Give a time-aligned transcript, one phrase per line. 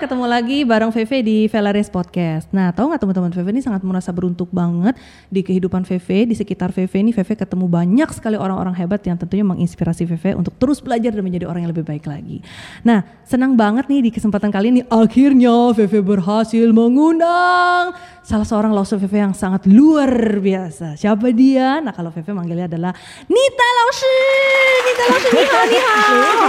[0.00, 2.48] ketemu lagi bareng Veve di Velaris Podcast.
[2.56, 4.96] Nah, tahu nggak teman-teman Veve ini sangat merasa beruntung banget
[5.28, 9.44] di kehidupan Veve, di sekitar Veve ini Veve ketemu banyak sekali orang-orang hebat yang tentunya
[9.44, 12.40] menginspirasi Veve untuk terus belajar dan menjadi orang yang lebih baik lagi.
[12.80, 17.92] Nah, senang banget nih di kesempatan kali ini akhirnya Veve berhasil mengundang
[18.24, 20.96] salah seorang Lausu Veve yang sangat luar biasa.
[20.96, 21.84] Siapa dia?
[21.84, 22.96] Nah, kalau Veve manggilnya adalah
[23.28, 24.16] Nita Lausu.
[24.80, 26.40] Nita Lausu, ni hao, ni hao.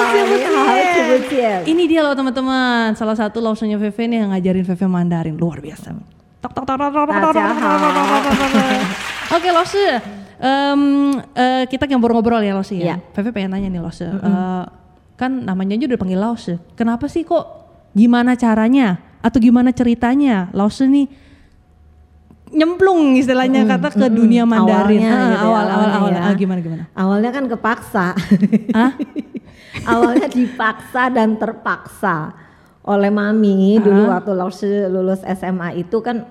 [1.67, 5.33] Ini dia loh teman-teman, salah satu satu lausnya Feve nih yang ngajarin Feve Mandarin.
[5.33, 5.97] Luar biasa.
[6.45, 8.13] Tok tok tok tok tok tok tok Oke, tok tok tok
[11.81, 12.97] tok ngobrol-ngobrol ya tok ya.
[13.01, 14.65] tok tok pengen nanya nih tok tok tok tok
[15.17, 17.45] kan namanya tok udah panggil tok Kenapa sih kok
[17.97, 20.49] gimana caranya atau gimana ceritanya
[20.89, 21.05] nih
[22.51, 26.11] nyemplung istilahnya hmm, kata ke hmm, dunia Mandarin awalnya, ah, gitu awal, ya, awal awal
[26.11, 26.21] ya.
[26.25, 28.07] ah, gimana gimana awalnya kan kepaksa
[28.75, 28.91] ah?
[29.93, 32.33] awalnya dipaksa dan terpaksa
[32.81, 36.25] oleh mami dulu waktu lulus, lulus SMA itu kan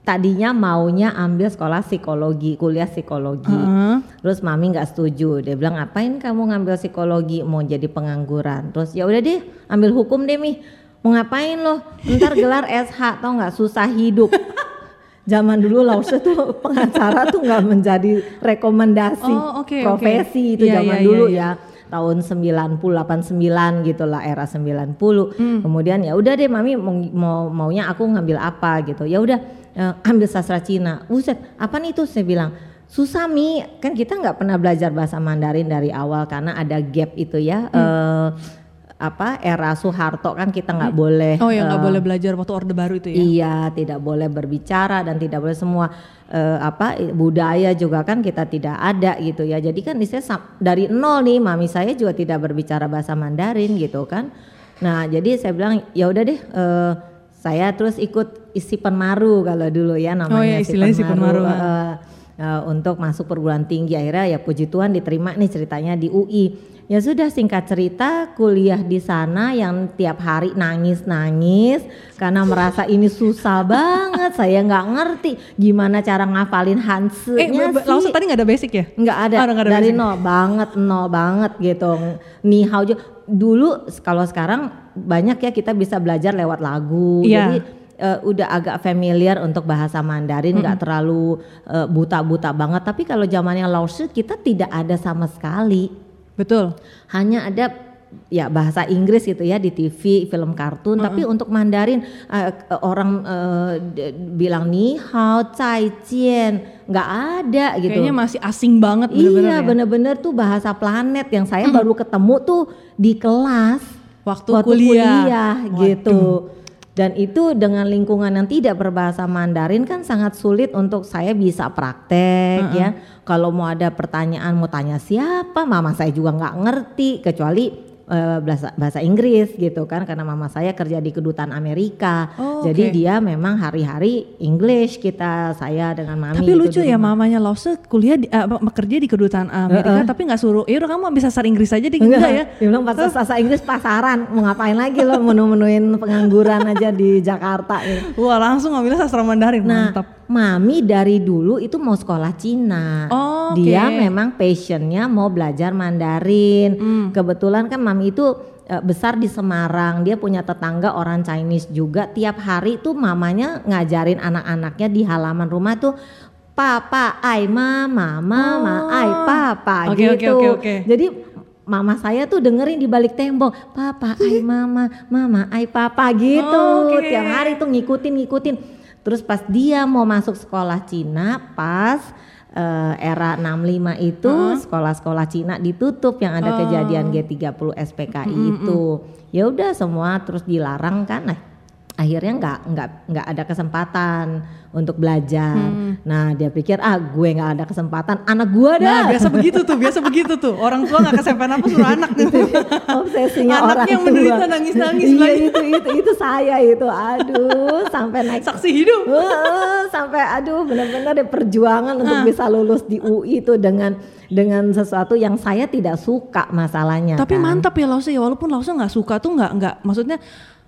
[0.00, 3.50] tadinya maunya ambil sekolah psikologi, kuliah psikologi.
[3.50, 4.06] Heeh.
[4.22, 5.42] Terus mami nggak setuju.
[5.42, 8.70] Dia bilang ngapain kamu ngambil psikologi mau jadi pengangguran.
[8.70, 10.62] Terus ya udah deh ambil hukum deh mi.
[11.02, 11.82] Mau ngapain loh?
[12.02, 14.30] Ntar gelar SH tau nggak susah hidup.
[15.26, 19.82] Zaman dulu Lause tuh pengacara tuh nggak menjadi rekomendasi Oh, oke.
[19.82, 21.48] profesi itu Iya, zaman iya, dulu iya, ya
[21.86, 23.32] tahun 90 89
[23.82, 24.96] gitu lah era 90
[25.32, 25.60] Hmm.
[25.60, 29.04] kemudian ya udah deh mami mau, mau- maunya aku ngambil apa gitu.
[29.04, 29.38] Ya udah
[29.72, 31.04] eh, ambil sastra Cina.
[31.04, 32.02] Buset apa nih itu?
[32.04, 32.50] Saya bilang
[32.86, 33.60] susah mi.
[33.76, 37.76] Kan kita nggak pernah belajar bahasa Mandarin dari awal karena ada gap itu ya Hmm.
[37.76, 38.28] eh,
[38.96, 42.72] apa era Soeharto kan kita nggak boleh Oh ya nggak eh, boleh belajar waktu Orde
[42.72, 43.20] Baru itu ya?
[43.20, 45.92] Iya, tidak boleh berbicara dan tidak boleh semua
[46.32, 49.60] eh, apa budaya juga kan kita tidak ada gitu ya.
[49.60, 54.08] Jadi kan saya sam- dari nol nih, mami saya juga tidak berbicara bahasa Mandarin gitu
[54.08, 54.32] kan.
[54.80, 56.92] Nah, jadi saya bilang ya udah deh eh,
[57.36, 61.92] saya terus ikut isi penmaru kalau dulu ya namanya Oh ya, istilahnya Sipenmaru, eh, eh,
[62.40, 66.74] eh, untuk masuk perguruan tinggi akhirnya ya puji Tuhan diterima nih ceritanya di UI.
[66.86, 71.82] Ya sudah singkat cerita kuliah di sana yang tiap hari nangis-nangis
[72.14, 77.90] karena merasa ini susah banget saya nggak ngerti gimana cara ngafalin Eh, Hanse-nya ba- sih.
[77.90, 78.84] Lause tadi nggak ada basic ya?
[78.94, 79.98] Nggak ada, Oh, ada dari basic.
[79.98, 81.90] nol banget, nol banget gitu.
[82.46, 83.02] Ni hao juga.
[83.26, 83.68] Dulu
[84.00, 87.26] kalau sekarang banyak ya kita bisa belajar lewat lagu.
[87.26, 87.50] Iya.
[87.50, 87.58] Jadi
[87.98, 92.86] eh, udah agak familiar untuk bahasa Mandarin, nggak terlalu eh, buta-buta banget.
[92.86, 96.05] Tapi kalau zamannya Laoshi kita tidak ada sama sekali.
[96.36, 96.76] Betul.
[97.08, 97.72] Hanya ada
[98.28, 100.96] ya bahasa Inggris gitu ya di TV, film kartun.
[100.96, 103.10] Tapi untuk Mandarin eh, orang
[103.90, 107.08] d- bilang ni hao, zai jian, nggak
[107.42, 107.92] ada gitu.
[107.92, 109.64] Kayaknya masih asing banget bener-bener Iya ya.
[109.64, 112.62] bener-bener tuh bahasa planet yang saya baru ketemu tuh
[112.94, 113.82] di kelas
[114.22, 115.54] Waktu kuliah.
[115.76, 116.50] gitu.
[116.96, 122.72] Dan itu dengan lingkungan yang tidak berbahasa Mandarin kan sangat sulit untuk saya bisa praktek
[122.72, 122.96] ya.
[123.20, 128.70] Kalau mau ada pertanyaan mau tanya siapa, mama saya juga nggak ngerti kecuali eh, bahasa
[128.74, 132.30] bahasa Inggris gitu kan karena mama saya kerja di kedutaan Amerika.
[132.36, 132.94] Oh, Jadi oke.
[132.94, 137.14] dia memang hari-hari English kita saya dengan mami Tapi lucu ya rumah.
[137.14, 140.90] mamanya Lause kuliah di, eh, apa, kerja di kedutaan Amerika tapi nggak suruh ya udah
[140.90, 142.44] kamu ambil sasar Inggris aja di enggak ya.
[142.56, 147.80] Dia bilang bahasa bahasa Inggris pasaran, mau ngapain lagi lo menu-menuin pengangguran aja di Jakarta
[147.82, 148.22] gitu.
[148.22, 150.06] Wah langsung ngambilnya sastra Mandarin Nah, mantap.
[150.28, 153.08] mami dari dulu itu mau sekolah Cina.
[153.08, 153.64] Oh, oke.
[153.64, 156.70] Dia memang passionnya mau belajar Mandarin.
[156.76, 157.06] Hmm.
[157.10, 158.36] Kebetulan kan mami itu
[158.66, 160.02] eh, besar di Semarang.
[160.02, 162.08] Dia punya tetangga orang Chinese juga.
[162.10, 165.94] Tiap hari tuh mamanya ngajarin anak-anaknya di halaman rumah tuh
[166.56, 169.92] papa, ai mama, mama, ai papa Oh.
[169.92, 170.32] Oke, gitu.
[170.32, 170.74] oke, oke.
[170.88, 171.06] Jadi
[171.68, 176.64] mama saya tuh dengerin di balik tembok, papa, ai mama, mama, ai papa gitu.
[176.88, 177.12] Oke.
[177.12, 178.56] Tiap hari tuh ngikutin ngikutin.
[179.04, 182.00] Terus pas dia mau masuk sekolah Cina, pas
[182.56, 189.04] eh, era 65 itu sekolah-sekolah Cina ditutup yang ada kejadian G30 SPKI itu.
[189.30, 191.28] Ya udah semua terus dilarang kan.
[191.28, 191.38] Nah,
[191.96, 194.26] akhirnya nggak nggak nggak ada kesempatan
[194.76, 195.56] untuk belajar.
[196.02, 199.04] Nah dia pikir ah gue nggak ada kesempatan, anak gue Nah dah.
[199.08, 200.52] biasa begitu tuh, biasa begitu tuh.
[200.54, 202.28] Orang tua nggak kesampaian apa suruh anak nih.
[202.86, 204.06] obsesinya Anak orang yang tua.
[204.06, 209.02] menderita nangis-nangis iya, itu itu itu saya itu aduh sampai naik Saksi hidup.
[209.06, 212.22] Heeh, sampai aduh benar-benar deh perjuangan untuk Ah.
[212.22, 213.96] bisa lulus di UI itu dengan
[214.26, 217.42] dengan sesuatu yang saya tidak suka masalahnya Tapi kan.
[217.42, 220.18] mantap ya Lause ya walaupun Lause nggak suka tuh nggak nggak maksudnya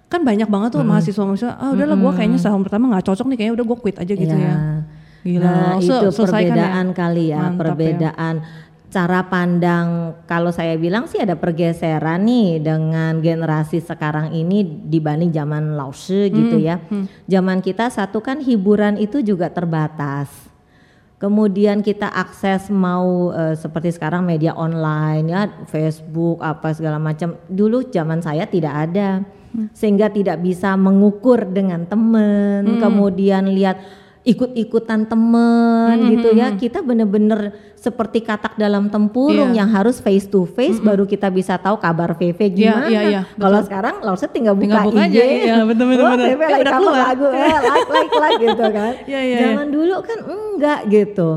[0.09, 3.37] kan banyak banget tuh mahasiswa mahasiswa ah udahlah gue kayaknya setahun pertama nggak cocok nih
[3.37, 4.49] kayaknya udah gue quit aja gitu Iya.
[4.49, 4.57] ya.
[5.19, 6.11] Gila, Nah, Lause itu ya.
[6.15, 7.59] perbedaan kali ya, Mantap ya.
[7.61, 8.37] perbedaan.
[8.89, 15.77] cara pandang kalau saya bilang sih ada pergeseran nih dengan generasi sekarang ini dibanding zaman
[15.77, 16.81] Laoshi gitu ya.
[17.29, 20.33] Zaman kita satu kan hiburan itu juga terbatas.
[21.19, 27.37] Kemudian kita akses mau eh, seperti sekarang media online ya, Facebook apa segala macam.
[27.45, 29.21] Dulu zaman saya tidak ada.
[29.73, 33.81] Sehingga tidak bisa mengukur dengan teman, kemudian lihat
[34.21, 36.53] ikut-ikutan temen gitu ya.
[36.53, 39.65] Kita bener-bener seperti katak dalam tempurung Iya.
[39.65, 42.87] yang harus face to face baru kita bisa tahu kabar VV Iya, gimana.
[42.87, 45.09] iya, iya, Kalau sekarang Lauset tinggal buka Tinggal buka IG.
[45.09, 46.17] aja, iya, bener, bener, Wah.
[46.19, 46.99] VV lagi keluar.
[47.09, 48.93] lagu, eh, like, like, like gitu kan.
[49.11, 51.31] Iya, iya, Zaman dulu kan enggak gitu.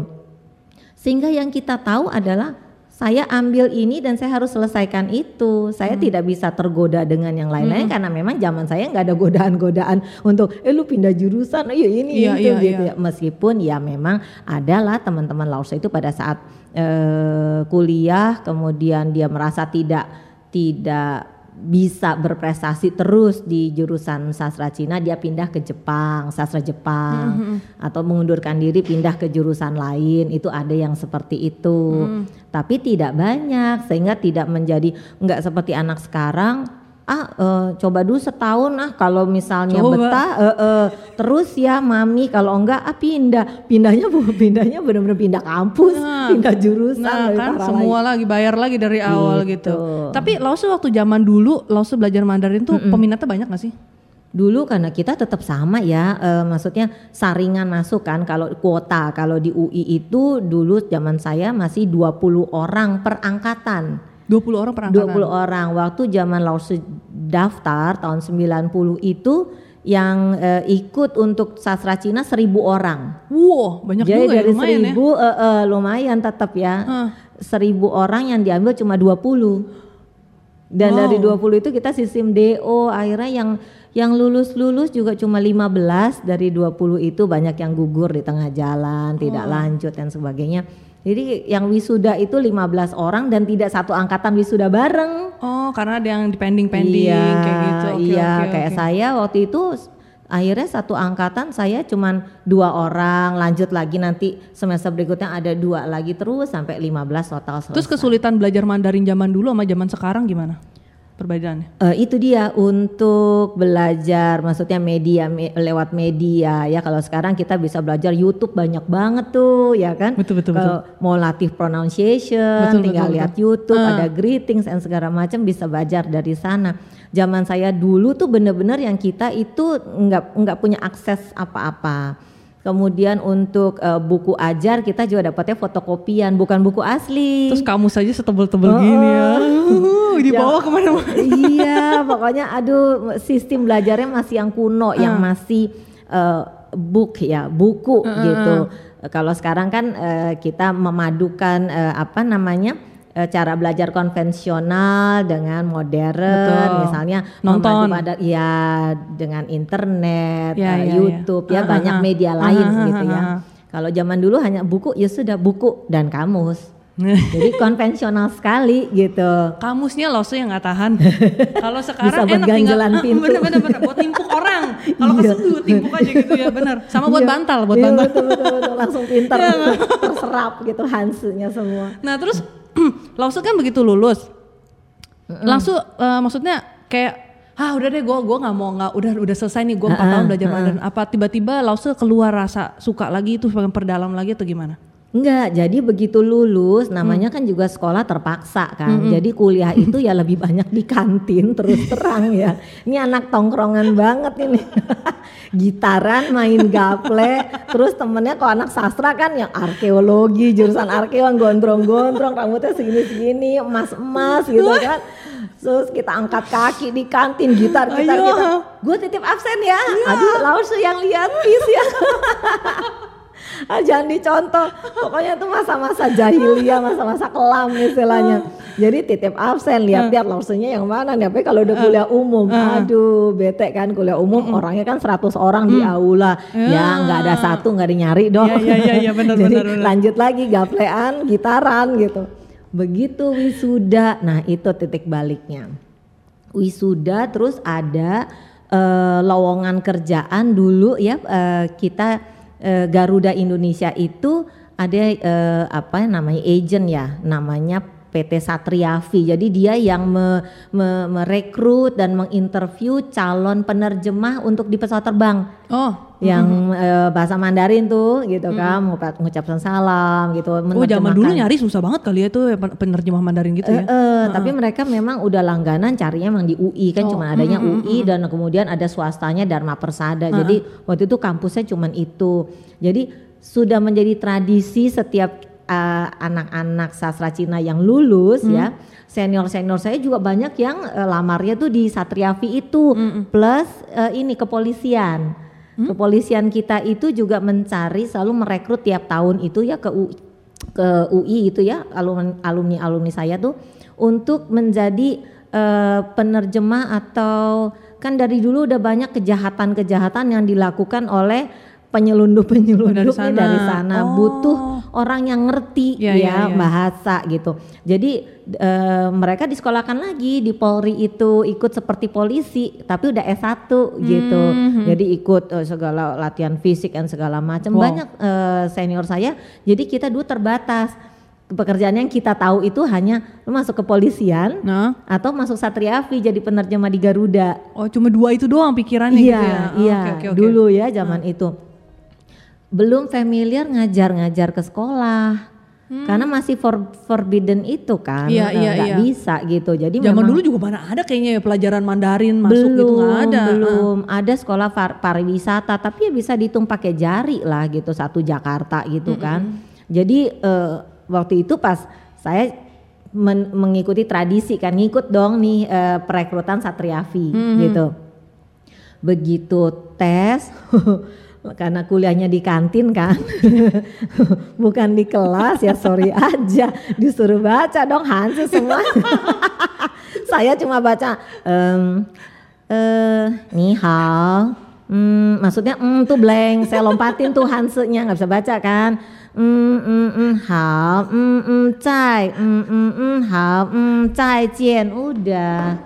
[0.93, 2.59] Sehingga yang kita tahu adalah
[3.01, 5.73] saya ambil ini dan saya harus selesaikan itu.
[5.73, 6.03] Saya Hmm.
[6.05, 10.69] tidak bisa tergoda dengan yang lain-lain karena memang zaman saya nggak ada godaan-godaan untuk eh
[10.69, 12.93] lu pindah jurusan, ayo ini Iya, itu iya, gitu iya.
[12.93, 13.01] ya.
[13.01, 16.37] Meskipun ya memang adalah teman-teman Lausa itu pada saat
[16.77, 20.05] eh, kuliah kemudian dia merasa tidak
[20.51, 27.59] tidak bisa berprestasi terus di jurusan sastra Cina dia pindah ke Jepang sastra Jepang.
[27.77, 32.07] Atau mengundurkan diri pindah ke jurusan lain itu ada yang seperti itu.
[32.49, 36.80] Tapi tidak banyak sehingga tidak menjadi nggak seperti anak sekarang
[37.11, 39.99] ah eh, coba dulu setahun ah kalau misalnya Coba.
[39.99, 45.43] betah eh, eh, terus ya mami kalau enggak ah pindah pindahnya bu- pindahnya benar-benar pindah
[45.43, 48.23] kampus Nah, pindah jurusan Nah kan semua lagi.
[48.23, 49.67] lagi bayar lagi dari awal Gitu.
[49.67, 49.75] gitu.
[50.09, 53.73] Tapi Lause waktu zaman dulu Lause belajar Mandarin tuh peminatnya banyak gak sih?
[54.31, 59.11] Dulu karena kita tetap sama ya, eh, maksudnya saringan masuk kan kalau kuota.
[59.11, 62.15] Kalau di UI itu dulu zaman saya masih 20
[62.47, 63.99] orang per angkatan.
[64.31, 65.27] 20 orang per 20 angkatan.
[65.27, 65.67] orang.
[65.75, 66.79] Waktu zaman Lause
[67.11, 68.71] daftar tahun 90
[69.03, 69.35] itu
[69.81, 73.27] yang eh, ikut untuk sastra Cina 1000 orang.
[73.27, 74.77] Wow, banyak Jadi juga ya, dari lumayan ya.
[74.87, 76.75] seribu eh, eh, lumayan tetap ya.
[76.79, 77.09] Hah.
[77.41, 79.81] Seribu orang yang diambil cuma 20.
[80.71, 83.49] Dan dari 20 itu kita sistem DO akhirnya yang
[83.91, 89.43] yang lulus-lulus juga cuma 15 dari 20 itu banyak yang gugur di tengah jalan, tidak
[89.43, 89.51] Oh.
[89.51, 90.63] lanjut dan sebagainya.
[91.01, 95.33] Jadi yang wisuda itu 15 orang dan tidak satu angkatan wisuda bareng.
[95.41, 97.87] Oh, karena ada yang dipending-pending iya, kayak gitu.
[97.97, 98.77] Oke, iya, oke, kayak oke.
[98.77, 99.61] saya waktu itu
[100.31, 106.13] akhirnya satu angkatan saya cuman dua orang, lanjut lagi nanti semester berikutnya ada dua lagi
[106.13, 107.75] terus sampai 15 total selesai.
[107.75, 110.61] Terus kesulitan belajar Mandarin zaman dulu sama zaman sekarang gimana?
[111.21, 111.67] Perbedaannya?
[111.77, 117.77] Eh, itu dia untuk belajar maksudnya media me- lewat media ya kalau sekarang kita bisa
[117.77, 123.05] belajar YouTube banyak banget tuh ya kan Betul, betul, Kalau mau latih pronunciation Betul, tinggal
[123.05, 123.41] betul, lihat betul.
[123.43, 123.93] YouTube Ah.
[123.95, 126.73] ada greetings dan segala macam bisa belajar dari sana
[127.09, 132.17] zaman saya dulu tuh bener-bener yang kita itu nggak nggak punya akses apa-apa
[132.61, 138.11] kemudian untuk eh, buku ajar kita juga dapatnya fotokopian bukan buku asli Terus kamu saja
[138.11, 139.29] setebel-tebel Oh, gini ya.
[139.41, 140.15] oh.
[140.17, 140.61] Dibawa Ya.
[140.61, 141.13] ke mana-mana.
[141.17, 142.85] iya, pokoknya aduh
[143.17, 145.73] sistem belajarnya masih yang kuno, yang masih
[146.05, 146.41] eh,
[146.71, 148.69] book ya, buku gitu.
[149.09, 152.77] Kalau sekarang kan eh, kita memadukan eh, apa namanya?
[153.11, 156.79] Eh, cara belajar konvensional dengan modern Betul.
[156.81, 157.87] misalnya Nonton.
[157.87, 158.51] pada ya
[159.11, 160.93] dengan internet, Ya, eh, ya, ya.
[160.97, 163.21] YouTube ya Ah, banyak ah, media Ah, lain ah, gitu ya.
[163.67, 166.59] Kalau zaman dulu hanya buku ya sudah buku dan kamus.
[167.33, 169.55] Jadi konvensional sekali gitu.
[169.57, 170.91] Kamusnya Lause yang nggak tahan.
[171.63, 173.21] Kalau Bisa sekarang buat enak tinggal pintu.
[173.23, 174.63] bener-bener bener buat timpuk orang.
[174.99, 175.31] Kalau Iya.
[175.33, 176.75] kesudut timpuk aja gitu ya bener.
[176.87, 177.31] Sama buat Iya.
[177.31, 178.05] bantal, buat Iya, bantal.
[178.05, 178.75] Betul, betul, betul.
[178.75, 179.53] langsung pintar, Iya,
[179.99, 181.85] terserap gitu hansunya semua.
[181.99, 182.37] Nah terus
[183.19, 184.31] Lause kan begitu lulus,
[185.27, 189.67] langsung eh, maksudnya kayak ah udah deh gue gua nggak mau nggak udah udah selesai
[189.67, 193.69] nih gue empat tahun belajar Mandarin apa tiba-tiba Lause keluar rasa suka lagi itu pengen
[193.69, 194.79] perdalam lagi atau gimana?
[195.11, 199.11] Enggak, jadi begitu lulus namanya kan juga sekolah terpaksa kan.
[199.11, 202.55] Jadi kuliah itu ya lebih banyak di kantin terus terang ya.
[202.87, 204.63] Ini anak tongkrongan banget ini.
[205.61, 212.31] Gitaran, main gaple, terus temennya kok anak sastra kan yang arkeologi, jurusan arkeo yang gondrong-gondrong,
[212.31, 215.03] rambutnya segini-segini, emas-emas gitu kan.
[215.59, 218.47] Terus kita angkat kaki di kantin gitar gitar kita.
[218.79, 219.81] Gue titip absen ya.
[220.07, 221.85] Aduh, Lausu yang lihat please ya.
[223.67, 224.67] Ah, jangan dicontoh.
[224.97, 228.37] Pokoknya itu masa-masa jahiliyah, masa-masa kelam istilahnya.
[228.79, 231.27] Jadi titip absen, lihat-lihat lausunya yang mana nih.
[231.27, 235.83] Tapi kalau udah kuliah umum, aduh bete kan kuliah umum orangnya kan 100 orang di
[235.83, 236.39] aula.
[236.55, 238.47] Ya nggak ada satu nggak ada nyari dong.
[238.47, 239.83] Iya, iya, iya, iya, benar, Jadi benar, benar.
[239.85, 242.23] lanjut lagi gaplean, gitaran gitu.
[242.71, 245.67] Begitu wisuda, nah itu titik baliknya
[246.55, 248.27] wisuda terus ada
[248.71, 252.19] eh, lowongan kerjaan dulu ya eh, kita
[252.61, 254.45] eh, Garuda Indonesia itu
[254.77, 259.21] ada eh, apa namanya agent ya, namanya PT Satriavi.
[259.25, 265.95] Jadi dia yang me- me- merekrut dan menginterview calon penerjemah untuk di pesawat terbang Oh,
[266.19, 270.51] yang eh, bahasa Mandarin tuh gitu kan, mengucap- mengucapkan salam gitu.
[270.51, 273.81] oh zaman dulu nyari susah banget kali ya tuh pen- penerjemah Mandarin gitu ya.
[273.81, 277.57] Eh, eh, tapi mereka memang udah langganan carinya memang di UI kan Oh, cuma adanya
[277.57, 280.27] UI dan kemudian ada swastanya Dharma Persada.
[280.29, 282.51] Jadi waktu itu kampusnya cuma itu.
[282.77, 283.07] Jadi
[283.39, 288.75] sudah menjadi tradisi setiap eh, anak-anak sastra Cina yang lulus ya.
[289.07, 292.91] Senior-senior saya juga banyak yang eh, lamarnya tuh di Satriavi itu
[293.31, 295.51] plus eh, ini kepolisian.
[295.81, 300.13] Kepolisian kita itu juga mencari selalu merekrut tiap tahun itu ya ke UI
[300.71, 303.57] ke UI itu ya alumni alumni alumni saya tuh
[303.97, 305.19] untuk menjadi
[305.51, 311.49] eh, penerjemah atau kan dari dulu udah banyak kejahatan-kejahatan yang dilakukan oleh
[311.91, 313.69] penyelundup-penyelundup Dari nih dari sana.
[313.83, 314.15] sana Oh.
[314.15, 314.57] butuh
[314.93, 316.55] orang yang ngerti Iya, ya iya, iya.
[316.55, 317.51] bahasa gitu.
[317.81, 318.11] Jadi
[318.49, 323.67] eh, mereka disekolahkan lagi di Polri itu ikut seperti polisi tapi udah S1
[324.01, 324.41] gitu.
[324.41, 327.71] Hmm, Jadi ikut eh, segala latihan fisik dan segala macam.
[327.71, 327.81] Wow.
[327.81, 329.35] Banyak eh, senior saya.
[329.61, 330.95] Jadi kita dulu terbatas.
[331.51, 336.87] Pekerjaan yang kita tahu itu hanya lu masuk kepolisian Nah, atau masuk Satriavi jadi penerjemah
[336.87, 337.59] di Garuda.
[337.75, 339.51] oh cuma dua itu doang pikirannya Iya, gitu ya.
[339.51, 339.99] Oh, iya.
[340.07, 340.37] oke, oke.
[340.39, 341.51] Dulu ya zaman itu.
[342.71, 345.51] Belum familiar ngajar-ngajar ke sekolah.
[345.91, 348.31] Karena masih for, forbidden itu kan.
[348.31, 348.31] Hmm.
[348.31, 348.97] Iya, iya, nggak iya.
[349.03, 349.75] bisa gitu.
[349.75, 353.17] Jadi Zaman memang dulu juga mana ada kayaknya ya pelajaran Mandarin masuk belum, gitu nggak
[353.27, 353.43] ada.
[353.51, 358.87] Belum ada sekolah par- pariwisata, tapi ya bisa dihitung pakai jari lah gitu satu Jakarta
[358.87, 359.59] gitu kan.
[359.91, 360.75] Jadi eh,
[361.11, 361.83] waktu itu pas
[362.15, 362.55] saya
[363.11, 367.35] men- mengikuti tradisi kan ngikut dong nih eh, perekrutan Satriavi
[367.67, 367.91] gitu.
[369.03, 369.61] Begitu
[369.99, 370.47] tes
[371.57, 373.17] karena kuliahnya di kantin kan?
[374.63, 376.69] Bukan di kelas ya sorry aja.
[376.95, 378.79] Disuruh baca dong Hansi semua.
[380.31, 382.05] Saya cuma baca em
[382.71, 384.55] eh ni hao
[384.91, 388.99] Hmm, maksudnya mm, tuh blank saya lompatin tuh Hansenya nggak bisa baca kan?
[389.31, 395.79] Mm, mm, mm, hao mm, mm, cai mm, mm, mm, hao mm, cai jian udah.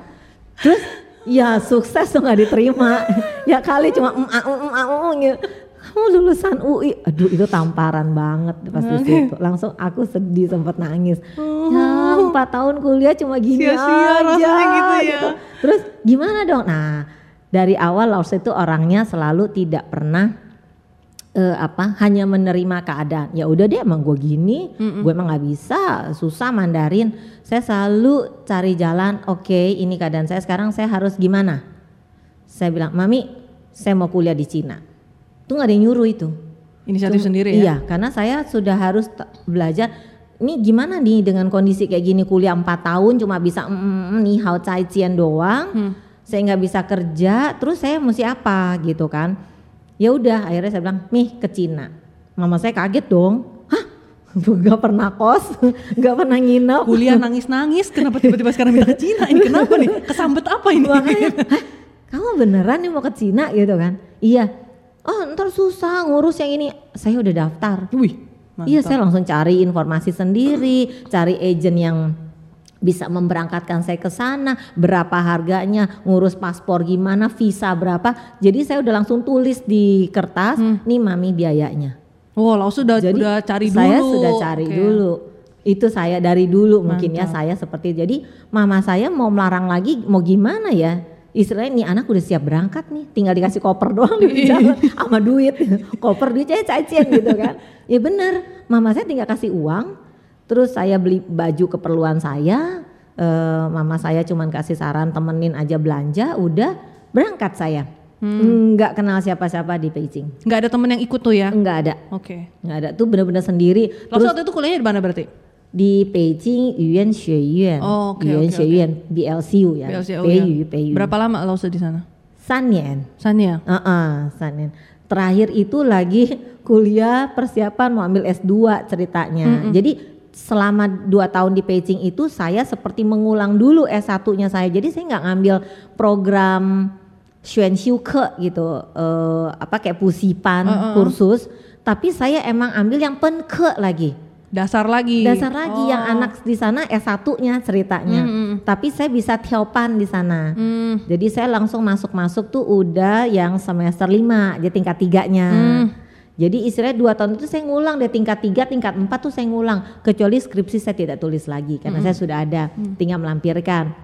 [0.58, 3.04] Terus ya sukses tuh nggak diterima.
[3.46, 5.38] Ya kali cuma mm, ah, mm, mm, ah, gitu.
[5.86, 9.38] Kamu lulusan UI aduh itu tamparan banget pas di situ.
[9.38, 11.22] Langsung aku sedih sempat nangis.
[11.70, 11.86] Ya
[12.18, 15.20] empat tahun kuliah cuma gini Sia-sia aja gitu ya.
[15.62, 16.66] terus gimana dong?
[16.66, 17.06] Nah
[17.54, 20.45] dari awal Laos itu orangnya selalu tidak pernah
[21.36, 25.82] eh, apa hanya menerima keadaan ya udah deh emang gue gini gue emang nggak bisa
[26.16, 27.12] susah Mandarin
[27.44, 31.62] saya selalu cari jalan oke ini keadaan saya sekarang saya harus gimana
[32.48, 33.28] saya bilang mami
[33.76, 34.80] saya mau kuliah di Cina
[35.46, 36.30] tuh nggak ada yang nyuruh itu
[36.86, 37.62] Inisiatif Cuma- sendiri ya.
[37.62, 39.10] Iya, karena saya sudah harus
[39.50, 39.90] belajar.
[40.36, 44.20] Ini gimana nih dengan kondisi kayak gini kuliah 4 tahun cuma bisa mm, mm, mm,
[44.22, 45.66] nih hao cai cian doang.
[45.74, 45.92] Hmm.
[46.26, 49.38] Saya nggak bisa kerja, terus saya mesti apa gitu kan?
[49.96, 51.88] Ya udah, akhirnya saya bilang, "Nih ke Cina."
[52.36, 53.48] Mama saya kaget dong.
[53.68, 53.84] Hah?
[54.66, 55.56] Gak pernah kos,
[56.04, 56.84] gak pernah nginep.
[56.84, 59.24] Kuliah nangis-nangis, kenapa tiba-tiba sekarang minta ke Cina?
[59.26, 60.04] Ini kenapa nih?
[60.04, 60.84] Kesambet apa ini?
[60.84, 61.64] Makanya, Hah,
[62.12, 63.96] kamu beneran nih mau ke Cina gitu kan?
[64.20, 64.52] Iya.
[65.06, 66.74] Oh ntar susah ngurus yang ini.
[66.92, 67.78] Saya udah daftar.
[67.94, 68.20] Wih,
[68.66, 68.84] Iya mantap.
[68.84, 71.98] saya langsung cari informasi sendiri, cari agent yang
[72.84, 78.38] bisa memberangkatkan saya ke sana, berapa harganya, ngurus paspor gimana, visa berapa.
[78.44, 82.06] Jadi saya udah langsung tulis di kertas, nih mami biayanya.
[82.36, 83.80] Oh, langsung udah, Jadi udah cari dulu.
[83.80, 84.76] Saya sudah cari Oke.
[84.76, 85.12] dulu.
[85.66, 88.22] Itu saya dari dulu mungkin ya saya seperti jadi
[88.54, 91.02] mama saya mau melarang lagi mau gimana ya?
[91.36, 95.58] Istilahnya nih anak udah siap berangkat nih, tinggal dikasih koper doang di jalan sama duit.
[96.04, 97.58] koper duitnya cacian gitu kan.
[97.90, 100.00] Ya bener, mama saya tinggal kasih uang,
[100.46, 102.86] terus saya beli baju keperluan saya,
[103.18, 106.78] eh, mama saya cuman kasih saran temenin aja belanja, udah
[107.14, 107.84] berangkat saya.
[108.26, 110.48] Enggak kenal siapa-siapa di Beijing.
[110.48, 111.54] Nggak ada temen yang ikut tuh ya?
[111.54, 111.94] Enggak ada.
[112.10, 112.50] Oke.
[112.66, 113.92] Nggak ada tuh bener-bener sendiri.
[114.10, 115.26] Lalu waktu itu kuliahnya di mana berarti?
[115.76, 120.68] di Beijing Yuan Xueyuan, Oh, oke, Yuan oke, Xueyuan, BLCU ya, BLCO Peiyu, ya.
[120.72, 120.94] Peiyu.
[120.96, 122.08] Berapa lama Laos di sana?
[122.40, 123.60] Sanian, Sania.
[123.68, 124.72] uh Sanian.
[125.12, 129.68] Terakhir itu lagi kuliah persiapan mau ambil S2 ceritanya.
[129.76, 134.68] Jadi selama dua tahun di Beijing itu saya seperti mengulang dulu S1-nya saya.
[134.68, 135.56] Jadi saya nggak ngambil
[135.96, 136.92] program
[137.40, 141.48] Xuan Xiu Ke gitu, eh, apa kayak pusipan kursus,
[141.88, 144.12] tapi saya emang ambil yang pen ke lagi.
[144.52, 145.24] Dasar lagi.
[145.24, 146.12] Dasar lagi yang Oh.
[146.16, 148.24] anak di sana S1-nya ceritanya.
[148.64, 150.56] Tapi saya bisa tiopan di sana.
[150.56, 151.04] Hmm.
[151.12, 155.50] Jadi saya langsung masuk-masuk tuh udah yang semester 5, jadi tingkat tiganya.
[156.36, 160.04] Jadi istilahnya dua tahun itu saya ngulang deh tingkat tiga, tingkat empat tuh saya ngulang.
[160.04, 162.68] Kecuali skripsi saya tidak tulis lagi karena saya sudah ada,
[163.00, 163.96] tinggal melampirkan.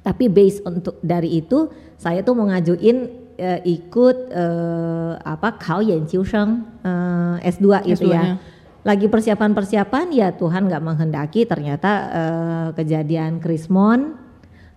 [0.00, 1.68] Tapi base untuk dari itu
[2.00, 2.96] saya tuh mau ngajuin
[3.36, 8.24] eh, ikut eh, apa Kau Yanqiu Sheng eh, S2 gitu S2-nya.
[8.24, 8.34] ya.
[8.80, 14.16] Lagi persiapan-persiapan ya Tuhan nggak menghendaki ternyata eh, kejadian Krismon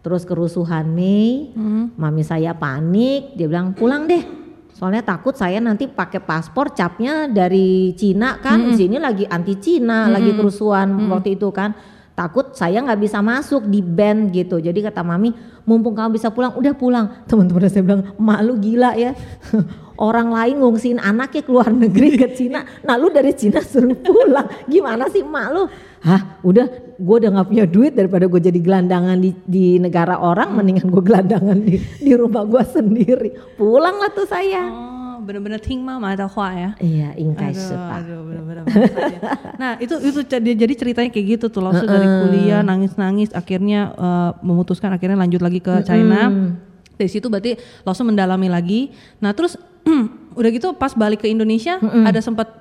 [0.04, 1.56] terus kerusuhan Mei.
[1.96, 4.43] Mami saya panik, dia bilang pulang deh.
[4.84, 10.12] Soalnya takut saya nanti pakai paspor capnya dari Cina kan, di sini lagi anti Cina,
[10.12, 11.72] lagi kerusuhan waktu itu kan.
[12.12, 14.60] Takut saya nggak bisa masuk di band gitu.
[14.60, 15.32] Jadi kata mami,
[15.64, 17.24] mumpung kamu bisa pulang, udah pulang.
[17.24, 19.16] Teman-teman saya bilang, malu gila ya.
[19.96, 22.68] Orang lain ngungsiin anaknya ke luar negeri ke Cina.
[22.84, 24.68] Nah lu dari Cina suruh pulang.
[24.68, 25.64] Gimana sih mak lu?
[26.04, 26.68] Hah udah
[27.00, 30.52] gue udah nggak punya duit daripada gue jadi gelandangan di, di negara orang.
[30.52, 33.32] Mendingan gue gelandangan di, di rumah gue sendiri.
[33.56, 34.68] Pulang lah tuh saya.
[34.68, 36.70] Oh, bener-bener ting mama ada hua ya.
[36.84, 38.04] Iya ingkai sepa.
[38.04, 39.20] aduh bener-bener bangsa ya.
[39.56, 44.92] Nah itu itu jadi ceritanya kayak gitu tuh langsung dari kuliah nangis-nangis akhirnya eh, memutuskan
[44.92, 46.52] akhirnya lanjut lagi ke China.
[46.94, 47.56] Dari situ berarti
[47.88, 48.92] langsung mendalami lagi.
[49.24, 49.56] Nah terus
[50.40, 52.52] udah gitu pas balik ke Indonesia ada sempat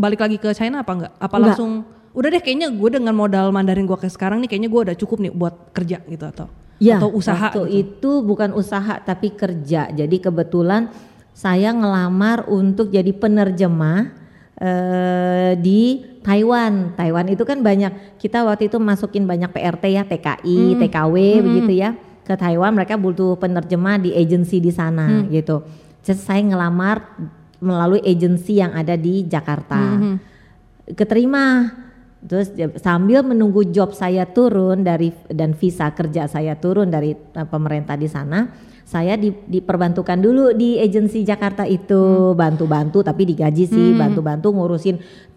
[0.00, 1.12] balik lagi ke China apa enggak?
[1.20, 1.44] Apa Enggak.
[1.52, 1.72] langsung
[2.16, 5.18] udah deh kayaknya gue dengan modal Mandarin gue kayak sekarang nih kayaknya gue udah cukup
[5.20, 7.80] nih buat kerja gitu atau Ya, atau usaha waktu gitu.
[7.80, 9.88] itu bukan usaha tapi kerja.
[9.88, 10.92] Jadi kebetulan
[11.32, 14.12] saya ngelamar untuk jadi penerjemah
[14.60, 16.92] eh, di Taiwan.
[16.92, 18.20] Taiwan itu kan banyak.
[18.20, 21.14] Kita waktu itu masukin banyak PRT ya, TKI, TKW
[21.48, 21.96] begitu ya.
[22.28, 25.64] Ke Taiwan mereka butuh penerjemah di agensi di sana gitu.
[26.04, 27.16] Jadi saya ngelamar
[27.56, 29.96] melalui agensi yang ada di Jakarta.
[30.92, 31.72] Keterima
[32.24, 32.48] Terus
[32.80, 38.08] sambil menunggu job saya turun dari dan visa kerja saya turun dari eh, pemerintah di
[38.08, 38.48] sana,
[38.88, 42.32] saya di, diperbantukan dulu di agensi Jakarta itu.
[42.32, 44.96] Bantu-bantu tapi digaji sih bantu-bantu ngurusin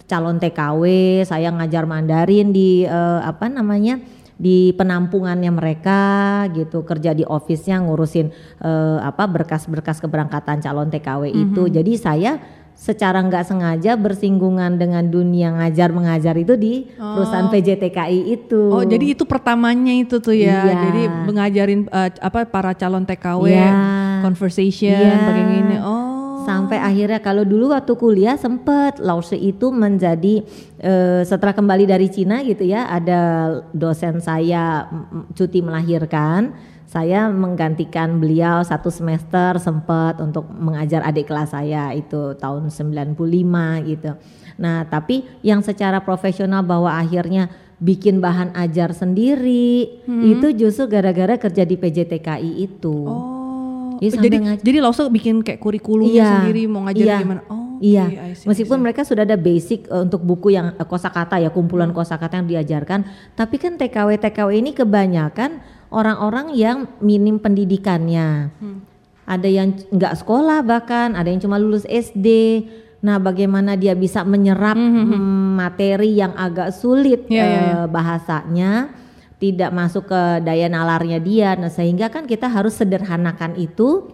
[0.10, 0.84] calon TKW,
[1.28, 4.00] saya ngajar Mandarin di eh, apa namanya
[4.40, 6.00] di penampungannya mereka
[6.56, 8.32] gitu kerja di office-nya ngurusin
[8.64, 11.68] eh, apa berkas-berkas keberangkatan calon TKW itu.
[11.68, 12.40] Jadi saya
[12.80, 18.72] secara nggak sengaja bersinggungan dengan dunia ngajar mengajar itu di perusahaan PJTKI itu.
[18.72, 20.64] Oh, jadi itu pertamanya itu tuh ya.
[20.64, 20.76] Iya.
[20.88, 23.76] Jadi mengajarin eh, apa para calon TKW, Iya.
[24.24, 25.28] conversation, Iya.
[25.28, 25.78] bagian ini.
[25.84, 26.48] Oh.
[26.48, 30.48] Sampai akhirnya kalau dulu waktu kuliah sempet Lause itu menjadi
[30.80, 33.20] eh, setelah kembali dari Cina gitu ya ada
[33.76, 34.88] dosen saya
[35.36, 36.56] cuti melahirkan
[36.90, 43.14] saya menggantikan beliau satu semester sempat untuk mengajar adik kelas saya itu tahun 95
[43.86, 44.18] gitu.
[44.58, 51.62] Nah tapi yang secara profesional bahwa akhirnya bikin bahan ajar sendiri itu justru gara-gara kerja
[51.62, 52.98] di PJTKI itu.
[53.06, 53.96] Oh.
[54.02, 57.42] Jadi ngaj- jadi Lauso bikin kayak kurikulumnya Iya, sendiri mau ngajar iya, gimana.
[57.52, 57.68] Oh.
[57.80, 61.96] Iya, see, meskipun mereka sudah ada basic eh, untuk buku yang eh, kosakata ya kumpulan
[61.96, 63.08] kosakata yang diajarkan,
[63.40, 68.54] tapi kan TKW TKW ini kebanyakan orang-orang yang minim pendidikannya.
[68.58, 68.80] Hmm.
[69.30, 72.28] Ada yang nggak sekolah bahkan, ada yang cuma lulus SD.
[73.00, 78.72] Nah, bagaimana dia bisa menyerap mm, materi yang agak sulit Hmm, Iya, iya, eh, bahasanya,
[79.40, 81.54] tidak masuk ke daya nalarnya dia.
[81.56, 84.10] Nah, sehingga kan kita harus sederhanakan itu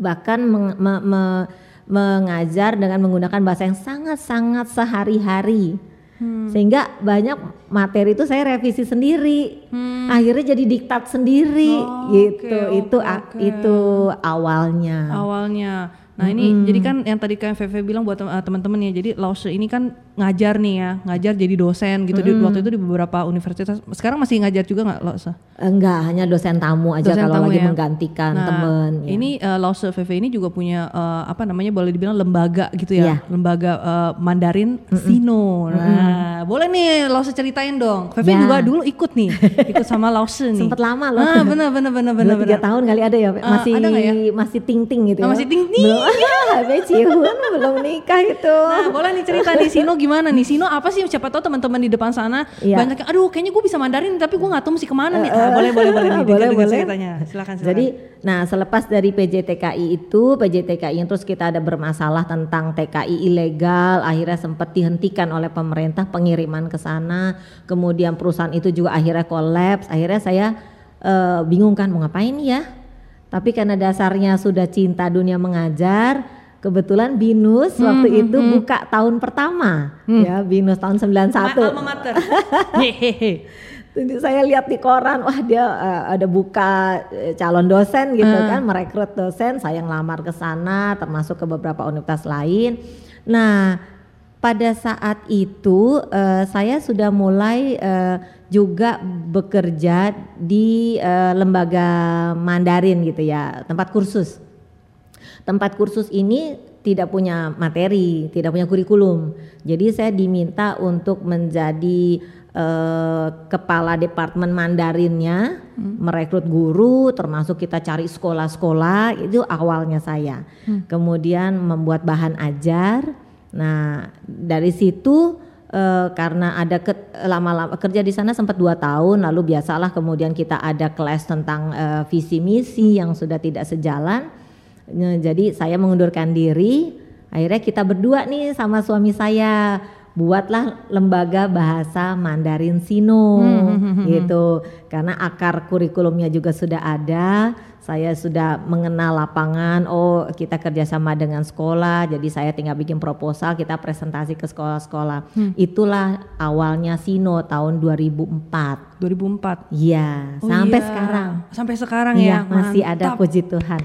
[0.00, 1.46] bahkan meng- me- me-
[1.90, 5.76] mengajar dengan menggunakan bahasa yang sangat-sangat sehari-hari.
[6.20, 6.52] Hmm.
[6.52, 7.32] Sehingga banyak
[7.66, 9.64] materi itu saya revisi sendiri.
[10.06, 11.88] Akhirnya jadi diktat sendiri Hmm.
[11.88, 12.44] Oh, gitu.
[12.52, 13.38] oke, itu oke, a- oke.
[13.40, 13.78] itu
[14.20, 15.00] awalnya.
[15.10, 15.74] awalnya.
[16.20, 19.48] Nah ini jadi kan yang tadi kan VV bilang buat eh, teman-teman ya, jadi Lause
[19.48, 23.80] ini kan ngajar nih ya, ngajar jadi dosen gitu di waktu itu di beberapa universitas.
[23.90, 25.32] Sekarang masih ngajar juga nggak Lause?
[25.56, 27.64] Enggak, hanya dosen tamu aja Dosen kalau tamu lagi ya.
[27.64, 28.90] menggantikan Nah, temen.
[29.00, 29.08] ya.
[29.10, 33.02] Ini uh, Lause VV ini juga punya eh, apa namanya boleh dibilang lembaga gitu ya,
[33.02, 33.16] Iya.
[33.26, 35.68] lembaga eh, Mandarin Sino.
[35.68, 38.12] Nah, boleh nih Lause ceritain dong.
[38.12, 38.38] VV Ya.
[38.38, 39.30] juga dulu ikut nih,
[39.68, 40.60] ikut sama Lause nih.
[40.60, 41.20] Sempet lama loh.
[41.22, 42.34] Ah, bener bener bener bener.
[42.40, 44.12] Tiga tahun kali ada ya, Ah, masih ada nggak ya?
[44.32, 45.20] masih ting ting gitu.
[45.20, 45.30] Ah, ya.
[45.30, 45.86] masih ting-ting.
[46.10, 48.56] Belum, Habis Cihun belum nikah itu.
[48.66, 50.44] Nah, boleh nih cerita nih Sino gimana nih?
[50.44, 51.02] Sino apa sih?
[51.06, 52.76] Siapa tahu teman-teman di depan sana Iya.
[52.78, 55.30] banyak yang aduh kayaknya gue bisa Mandarin tapi gue nggak tahu mesti ke mana nih.
[55.30, 56.24] Ah, boleh boleh boleh nih.
[56.26, 56.78] boleh boleh.
[56.82, 57.12] ceritanya.
[57.24, 57.68] Silakan silakan.
[57.70, 57.84] Jadi,
[58.20, 64.36] nah selepas dari PJTKI itu, PJTKI yang terus kita ada bermasalah tentang TKI ilegal, akhirnya
[64.36, 67.38] sempat dihentikan oleh pemerintah pengiriman ke sana.
[67.64, 69.86] Kemudian perusahaan itu juga akhirnya kolaps.
[69.88, 70.46] Akhirnya saya
[71.00, 72.79] eh, bingung kan mau ngapain ya?
[73.30, 76.26] Tapi karena dasarnya sudah cinta dunia mengajar,
[76.58, 81.30] kebetulan Binus Hmm, waktu itu buka tahun pertama, ya Binus tahun 91.
[81.30, 82.14] Ma- alma mater.
[82.82, 83.46] Hehehe.
[83.90, 88.62] Jadi saya lihat di koran, wah dia eh, ada buka eh, calon dosen gitu kan,
[88.62, 89.58] merekrut dosen.
[89.58, 92.78] Saya ngelamar ke sana, termasuk ke beberapa universitas lain.
[93.26, 93.82] Nah,
[94.40, 98.16] pada saat itu uh, saya sudah mulai uh,
[98.50, 98.98] juga
[99.30, 101.88] bekerja di uh, lembaga
[102.34, 104.42] Mandarin gitu ya, tempat kursus.
[105.46, 109.32] Tempat kursus ini tidak punya materi, tidak punya kurikulum.
[109.62, 112.20] Jadi saya diminta untuk menjadi
[112.52, 115.96] uh, kepala departemen Mandarinnya, hmm.
[116.02, 120.42] merekrut guru, termasuk kita cari sekolah-sekolah itu awalnya saya.
[120.66, 120.84] Hmm.
[120.90, 125.38] Kemudian membuat bahan ajar Nah dari situ
[125.70, 126.92] uh, karena ada ke,
[127.26, 132.02] lama-lama kerja di sana sempat dua tahun, lalu biasalah kemudian kita ada kelas tentang uh,
[132.10, 134.30] visi misi yang sudah tidak sejalan.
[134.90, 136.98] Nah, jadi saya mengundurkan diri.
[137.30, 139.78] Akhirnya kita berdua nih sama suami saya
[140.14, 144.06] buatlah lembaga bahasa Mandarin Sino hmm, hmm, hmm, hmm.
[144.10, 144.44] gitu.
[144.90, 152.06] Karena akar kurikulumnya juga sudah ada saya sudah mengenal lapangan oh kita kerjasama dengan sekolah
[152.12, 155.56] jadi saya tinggal bikin proposal kita presentasi ke sekolah-sekolah hmm.
[155.56, 160.86] itulah awalnya Sino tahun 2004 2004 iya oh sampai iya.
[160.86, 163.00] sekarang sampai sekarang iya, ya masih Mantap.
[163.00, 163.82] ada puji Tuhan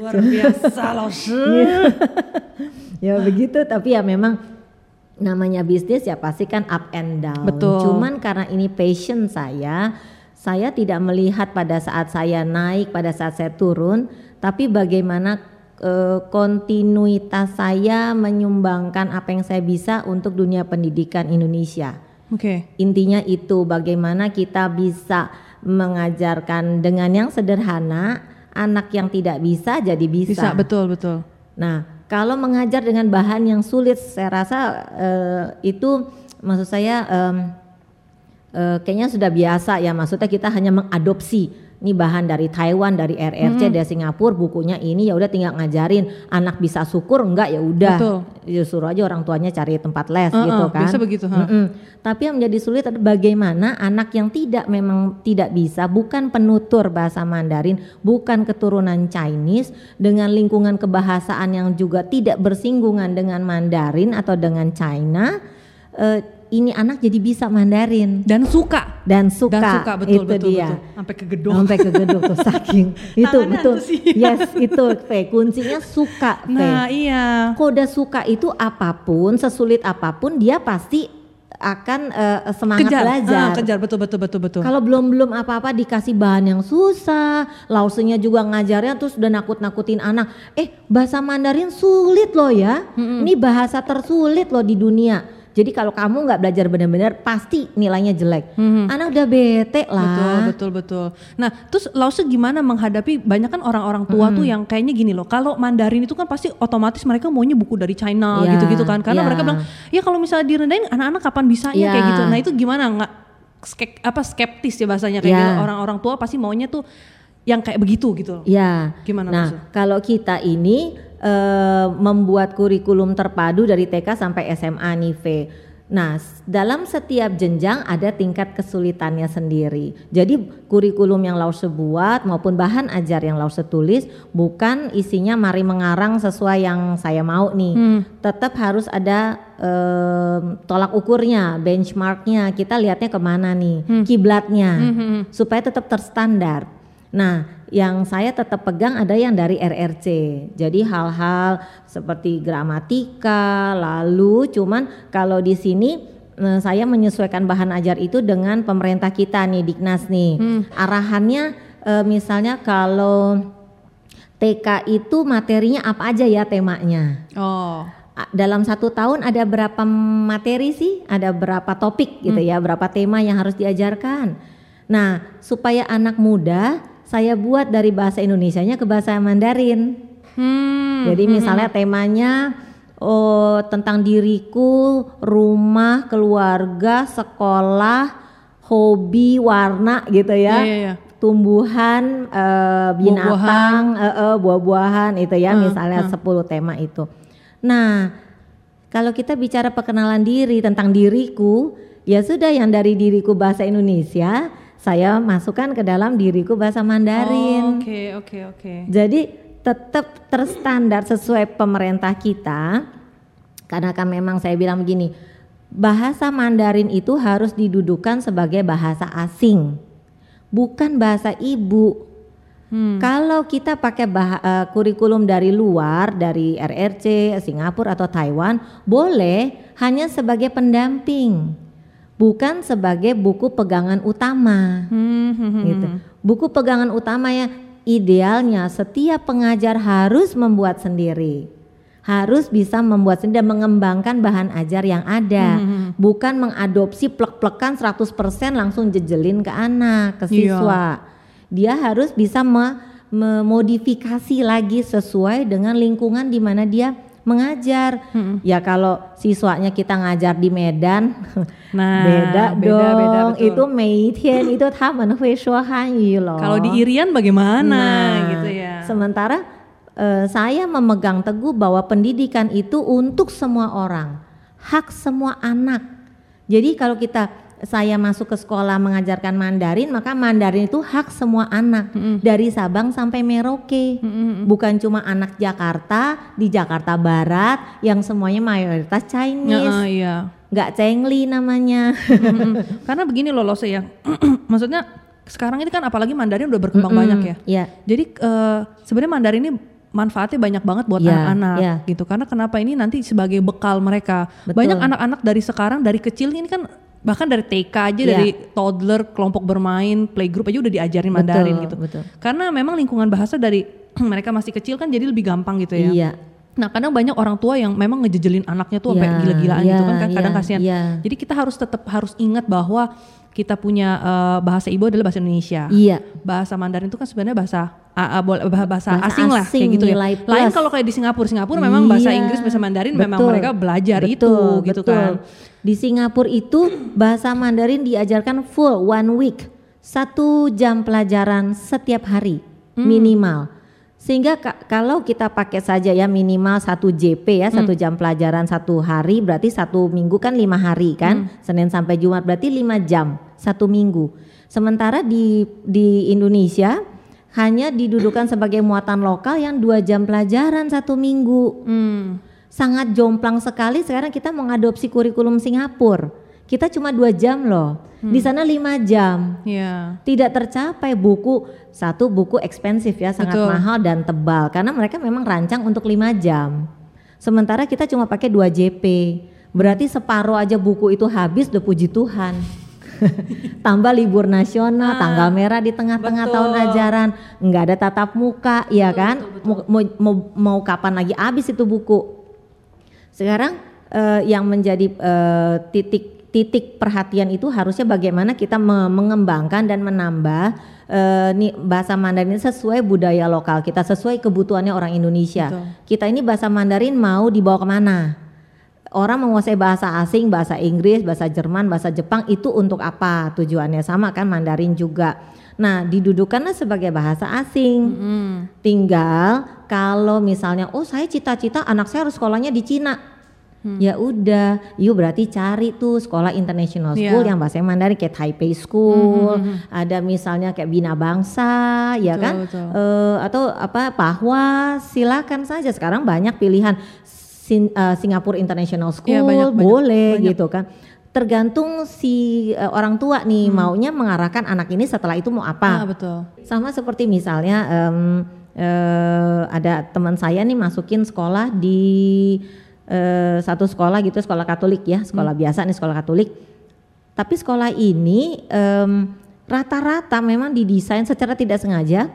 [0.00, 1.12] luar biasa loh
[3.02, 4.38] ya begitu tapi ya memang
[5.18, 9.98] namanya bisnis ya pasti kan up and down betul cuman karena ini passion saya
[10.42, 14.10] saya tidak melihat pada saat saya naik, pada saat saya turun,
[14.42, 15.38] tapi bagaimana
[15.78, 21.94] e, kontinuitas saya menyumbangkan apa yang saya bisa untuk dunia pendidikan Indonesia.
[22.34, 22.42] Oke.
[22.42, 22.58] Okay.
[22.82, 25.30] Intinya itu bagaimana kita bisa
[25.62, 30.34] mengajarkan dengan yang sederhana, anak yang tidak bisa jadi bisa.
[30.34, 31.22] Bisa, betul, betul.
[31.54, 34.58] Nah, kalau mengajar dengan bahan yang sulit, saya rasa
[34.92, 35.08] e,
[35.72, 36.12] itu
[36.44, 37.18] maksud saya e,
[38.52, 39.96] uh, kayaknya sudah biasa ya.
[39.96, 41.48] Maksudnya kita hanya mengadopsi
[41.82, 43.74] ini bahan dari Taiwan dari RRC hmm.
[43.74, 48.62] dari Singapura bukunya ini ya udah tinggal ngajarin anak bisa syukur enggak ya udah ya
[48.62, 51.42] suruh aja orang tuanya cari tempat les uh, gitu kan bisa begitu uh.
[51.42, 51.66] Mm
[52.02, 57.22] tapi yang menjadi sulit adalah bagaimana anak yang tidak memang tidak bisa bukan penutur bahasa
[57.22, 59.70] Mandarin bukan keturunan Chinese
[60.02, 65.38] dengan lingkungan kebahasaan yang juga tidak bersinggungan dengan Mandarin atau dengan China
[65.94, 70.48] uh, ini anak jadi bisa Mandarin dan suka dan suka, dan suka betul, itu betul,
[70.52, 70.92] dia betul.
[70.92, 72.86] sampai ke gedung sampai ke gedung tuh saking
[73.24, 73.76] itu betul
[74.12, 76.52] yes itu Fe kuncinya suka Fe.
[76.52, 81.24] nah iya kode suka itu apa pun sesulit apa pun dia pasti
[81.62, 83.46] akan uh, semangat kejar, belajar.
[83.46, 84.60] Uh, kejar betul betul betul betul.
[84.66, 89.62] Kalau belum belum apa apa dikasih bahan yang susah, lausenya juga ngajarnya terus udah nakut
[89.62, 90.26] nakutin anak.
[90.58, 92.82] Eh bahasa Mandarin sulit loh ya.
[92.98, 93.22] -hmm.
[93.22, 98.56] Ini bahasa tersulit loh di dunia jadi kalau kamu nggak belajar benar-benar pasti nilainya jelek.
[98.56, 98.88] Hmm.
[98.88, 100.08] Anak udah bete lah.
[100.08, 101.06] Betul betul betul.
[101.36, 104.36] Nah terus Lause gimana menghadapi banyak kan orang-orang tua hmm.
[104.40, 105.28] tuh yang kayaknya gini loh.
[105.28, 109.04] Kalau Mandarin itu kan pasti otomatis mereka maunya buku dari China gitu gitu-gitu kan.
[109.04, 109.28] Karena yeah.
[109.28, 109.60] mereka bilang
[109.92, 111.92] ya kalau misalnya direndahin anak-anak kapan bisa yeah.
[111.92, 112.22] kayak gitu.
[112.24, 113.12] Nah itu gimana nggak
[113.62, 115.44] skep, apa skeptis ya bahasanya kayak yeah.
[115.52, 115.52] gitu.
[115.68, 116.82] Orang-orang tua pasti maunya tuh
[117.42, 118.46] yang kayak begitu gitu.
[118.46, 118.94] Ya.
[119.02, 125.26] Gimana Nah, kalau kita ini uh, membuat kurikulum terpadu dari TK sampai SMA nih, V.
[125.92, 126.16] Nah,
[126.48, 129.92] dalam setiap jenjang ada tingkat kesulitannya sendiri.
[130.08, 136.16] Jadi kurikulum yang Lause buat maupun bahan ajar yang Lause tulis bukan isinya mari mengarang
[136.16, 137.74] sesuai yang saya mau nih.
[137.76, 138.00] Hmm.
[138.24, 142.56] Tetap harus ada um, tolak ukurnya, benchmarknya.
[142.56, 144.04] Kita lihatnya ke mana nih, hmm.
[144.08, 145.22] kiblatnya, hmm, hmm, hmm.
[145.28, 146.81] supaya tetap terstandar.
[147.12, 150.06] Nah, yang saya tetap pegang ada yang dari RRC.
[150.56, 156.08] Jadi hal-hal seperti gramatika, lalu cuman kalau di sini
[156.40, 160.40] eh, saya menyesuaikan bahan ajar itu dengan pemerintah kita nih Diknas nih.
[160.40, 160.60] Hmm.
[160.72, 161.42] Arahannya
[161.84, 163.52] eh, misalnya kalau
[164.40, 167.28] TK itu materinya apa aja ya temanya?
[167.36, 167.84] Oh
[168.32, 169.82] dalam satu tahun ada berapa
[170.28, 171.00] materi sih?
[171.08, 172.48] Ada berapa topik gitu hmm.
[172.48, 172.56] ya?
[172.60, 174.36] Berapa tema yang harus diajarkan?
[174.92, 180.00] Nah, supaya anak muda saya buat dari bahasa Indonesianya ke bahasa Mandarin.
[180.32, 181.76] Hmm, Jadi hmm, misalnya hmm.
[181.76, 182.32] temanya
[182.96, 188.16] oh tentang diriku, rumah, keluarga, sekolah,
[188.64, 190.64] hobi, warna gitu ya.
[190.64, 190.96] Yeah, yeah, yeah.
[191.20, 196.10] Tumbuhan, uh, binatang, buah-buahan, uh, uh, buah-buahan itu ya, uh, misalnya uh.
[196.10, 197.06] 10 tema itu.
[197.62, 198.10] Nah,
[198.90, 204.50] kalau kita bicara perkenalan diri tentang diriku, ya sudah yang dari diriku bahasa Indonesia,
[204.82, 207.78] saya masukkan ke dalam diriku bahasa Mandarin.
[207.78, 208.26] Oke, oh, oke, okay, oke.
[208.26, 208.78] Okay, okay.
[208.90, 209.20] Jadi
[209.62, 212.90] tetap terstandar sesuai pemerintah kita.
[213.70, 215.14] Karena kan memang saya bilang begini,
[215.70, 219.78] bahasa Mandarin itu harus didudukan sebagai bahasa asing,
[220.52, 222.10] bukan bahasa ibu.
[222.68, 222.98] Hmm.
[222.98, 230.10] Kalau kita pakai bah- eh, kurikulum dari luar, dari RRC, Singapura atau Taiwan, boleh hanya
[230.10, 231.61] sebagai pendamping,
[232.22, 234.86] bukan sebagai buku pegangan utama.
[234.86, 235.86] Hmm, hmm, hmm, Gitu.
[235.90, 235.98] hmm.
[236.22, 237.50] Buku pegangan utama ya
[237.82, 241.50] idealnya setiap pengajar harus membuat sendiri.
[242.02, 248.54] Harus bisa membuat sendiri dan mengembangkan bahan ajar yang ada, Hmm, bukan mengadopsi plek-plekan 100%
[248.54, 250.30] langsung jejelin ke anak, ke Iya.
[250.30, 250.86] siswa.
[251.50, 252.78] Dia harus bisa me-
[253.12, 256.96] memodifikasi lagi sesuai dengan lingkungan di mana dia
[257.27, 257.99] mengajar.
[258.15, 258.39] Hmm.
[258.39, 261.11] Ya kalau siswanya kita ngajar di Medan,
[261.75, 262.97] Nah, beda, beda, dong.
[263.03, 263.47] beda, betul.
[263.51, 266.39] itu 每天 itu 他们会说汉语 loh.
[266.39, 268.79] Kalau di Irian bagaimana Nah, gitu ya.
[268.87, 269.43] Sementara
[269.99, 274.23] eh, saya memegang teguh bahwa pendidikan itu untuk semua orang,
[274.63, 275.83] hak semua anak.
[276.47, 277.27] Jadi kalau kita
[277.62, 283.22] saya masuk ke sekolah mengajarkan Mandarin, maka Mandarin itu hak semua anak dari Sabang sampai
[283.22, 284.02] Merauke.
[284.44, 290.14] Bukan cuma anak Jakarta di Jakarta Barat yang semuanya mayoritas Chinese, ah, iya.
[290.50, 291.94] nggak Cengli namanya.
[291.94, 292.58] Mm-mm.
[292.86, 293.86] Karena begini loh Lose ya.
[294.50, 294.82] Maksudnya
[295.30, 297.34] sekarang ini kan apalagi Mandarin udah berkembang banyak ya.
[297.46, 297.64] Iya.
[297.86, 299.52] Jadi eh, sebenarnya Mandarin ini
[299.92, 301.74] manfaatnya banyak banget buat Ya, anak-anak ya.
[301.86, 302.02] gitu.
[302.08, 304.26] Karena kenapa ini nanti sebagai bekal mereka.
[304.48, 304.64] Betul.
[304.64, 306.66] Banyak anak-anak dari sekarang dari kecil ini kan
[307.02, 308.08] bahkan dari TK aja Ya.
[308.16, 311.76] dari toddler kelompok bermain playgroup aja udah diajarin Mandarin Betul, gitu.
[311.78, 312.02] betul.
[312.22, 313.66] Karena memang lingkungan bahasa dari
[313.98, 315.90] mereka masih kecil kan jadi lebih gampang gitu ya.
[315.90, 316.10] Iya.
[316.52, 319.84] Nah kadang banyak orang tua yang memang ngejejelin anaknya tuh sampai Iya, gila-gilaan iya, gitu
[319.84, 320.60] kan, kan kadang iya, kasihan.
[320.60, 320.80] iya.
[321.02, 322.92] Jadi kita harus tetap harus ingat bahwa
[323.32, 325.66] kita punya eh, bahasa ibu adalah bahasa Indonesia.
[325.68, 326.04] Iya.
[326.20, 327.60] Bahasa Mandarin itu kan sebenarnya bahasa
[327.92, 329.92] ah, ah, bah- bahasa, Bahasa asing lah asing, kayak gitu ya.
[329.92, 330.54] nilai Lain plus.
[330.54, 334.00] kalau kayak di Singapura, Singapura memang bahasa Iya, Inggris, bahasa Mandarin memang betul, mereka belajar
[334.02, 334.94] itu betul, gitu betul.
[334.94, 335.12] kan.
[335.60, 336.60] Di Singapura itu
[336.92, 342.40] bahasa Mandarin diajarkan full one week, satu jam pelajaran setiap hari
[342.72, 342.88] Hmm.
[342.88, 343.52] minimal.
[344.02, 347.62] Sehingga ka- kalau kita pakai saja ya minimal satu JP ya Hmm.
[347.62, 351.38] satu jam pelajaran satu hari berarti satu minggu kan lima hari kan Hmm.
[351.38, 354.10] Senin sampai Jumat berarti lima jam satu minggu.
[354.50, 356.82] Sementara di di Indonesia
[357.38, 362.18] hanya didudukan sebagai muatan lokal yang dua jam pelajaran satu minggu Hmm.
[362.50, 366.10] sangat jomplang sekali sekarang kita mengadopsi kurikulum Singapura.
[366.52, 369.40] Kita cuma dua jam loh, di sana lima jam.
[369.40, 369.96] Iya.
[370.04, 373.48] Tidak tercapai buku satu buku ekspensif ya sangat Betul.
[373.48, 376.68] mahal dan tebal karena mereka memang rancang untuk lima jam.
[377.16, 378.84] Sementara kita cuma pakai 2 JP.
[379.56, 382.36] Berarti separuh aja buku itu habis udah puji Tuhan.
[383.66, 386.36] Tambah libur nasional, tanggal merah di tengah-tengah Ah, betul.
[386.36, 387.08] tahun ajaran,
[387.40, 389.24] nggak ada tatap muka, ya kan?
[389.40, 392.28] Mau, mau, mau, mau kapan lagi habis itu buku?
[393.08, 393.56] Sekarang
[393.88, 400.56] eh, yang menjadi eh, titik titik perhatian itu harusnya bagaimana kita me- mengembangkan dan menambah
[400.88, 405.52] eh, nih bahasa Mandarin ini sesuai budaya lokal kita, sesuai kebutuhannya orang Indonesia.
[405.52, 405.64] Betul.
[405.84, 407.98] Kita ini bahasa Mandarin mau dibawa ke mana?
[408.92, 413.80] Orang menguasai bahasa asing, bahasa Inggris, bahasa Jerman, bahasa Jepang itu untuk apa tujuannya?
[413.84, 415.16] Sama kan Mandarin juga.
[415.60, 417.80] Nah, didudukanlah sebagai bahasa asing.
[417.92, 418.36] Hmm.
[418.64, 423.11] Tinggal kalau misalnya oh saya cita-cita anak saya harus sekolahnya di Cina.
[423.78, 427.30] Ya udah, yuk berarti cari tuh sekolah international school Iya.
[427.30, 431.46] yang bahasa Mandarin kayak Taipei School, ada misalnya kayak Bina Bangsa,
[431.96, 432.34] ya Betul, kan?
[432.42, 432.66] betul.
[432.74, 434.44] Eh, atau apa Pahwa,
[434.78, 436.74] silakan saja sekarang banyak pilihan
[437.06, 440.34] Sin- eh, Singapore International School Iya, banyak, boleh banyak.
[440.34, 440.66] gitu kan.
[441.10, 442.14] Tergantung si
[442.50, 445.86] eh, orang tua nih maunya mengarahkan anak ini setelah itu mau Ah, apa.
[445.86, 446.26] betul.
[446.42, 452.40] Sama seperti misalnya em, eh, ada teman saya nih masukin sekolah di
[452.88, 456.30] eh, satu sekolah gitu sekolah Katolik ya sekolah biasa nih sekolah Katolik.
[457.12, 458.48] Tapi sekolah ini
[459.44, 462.08] rata-rata memang didesain secara tidak sengaja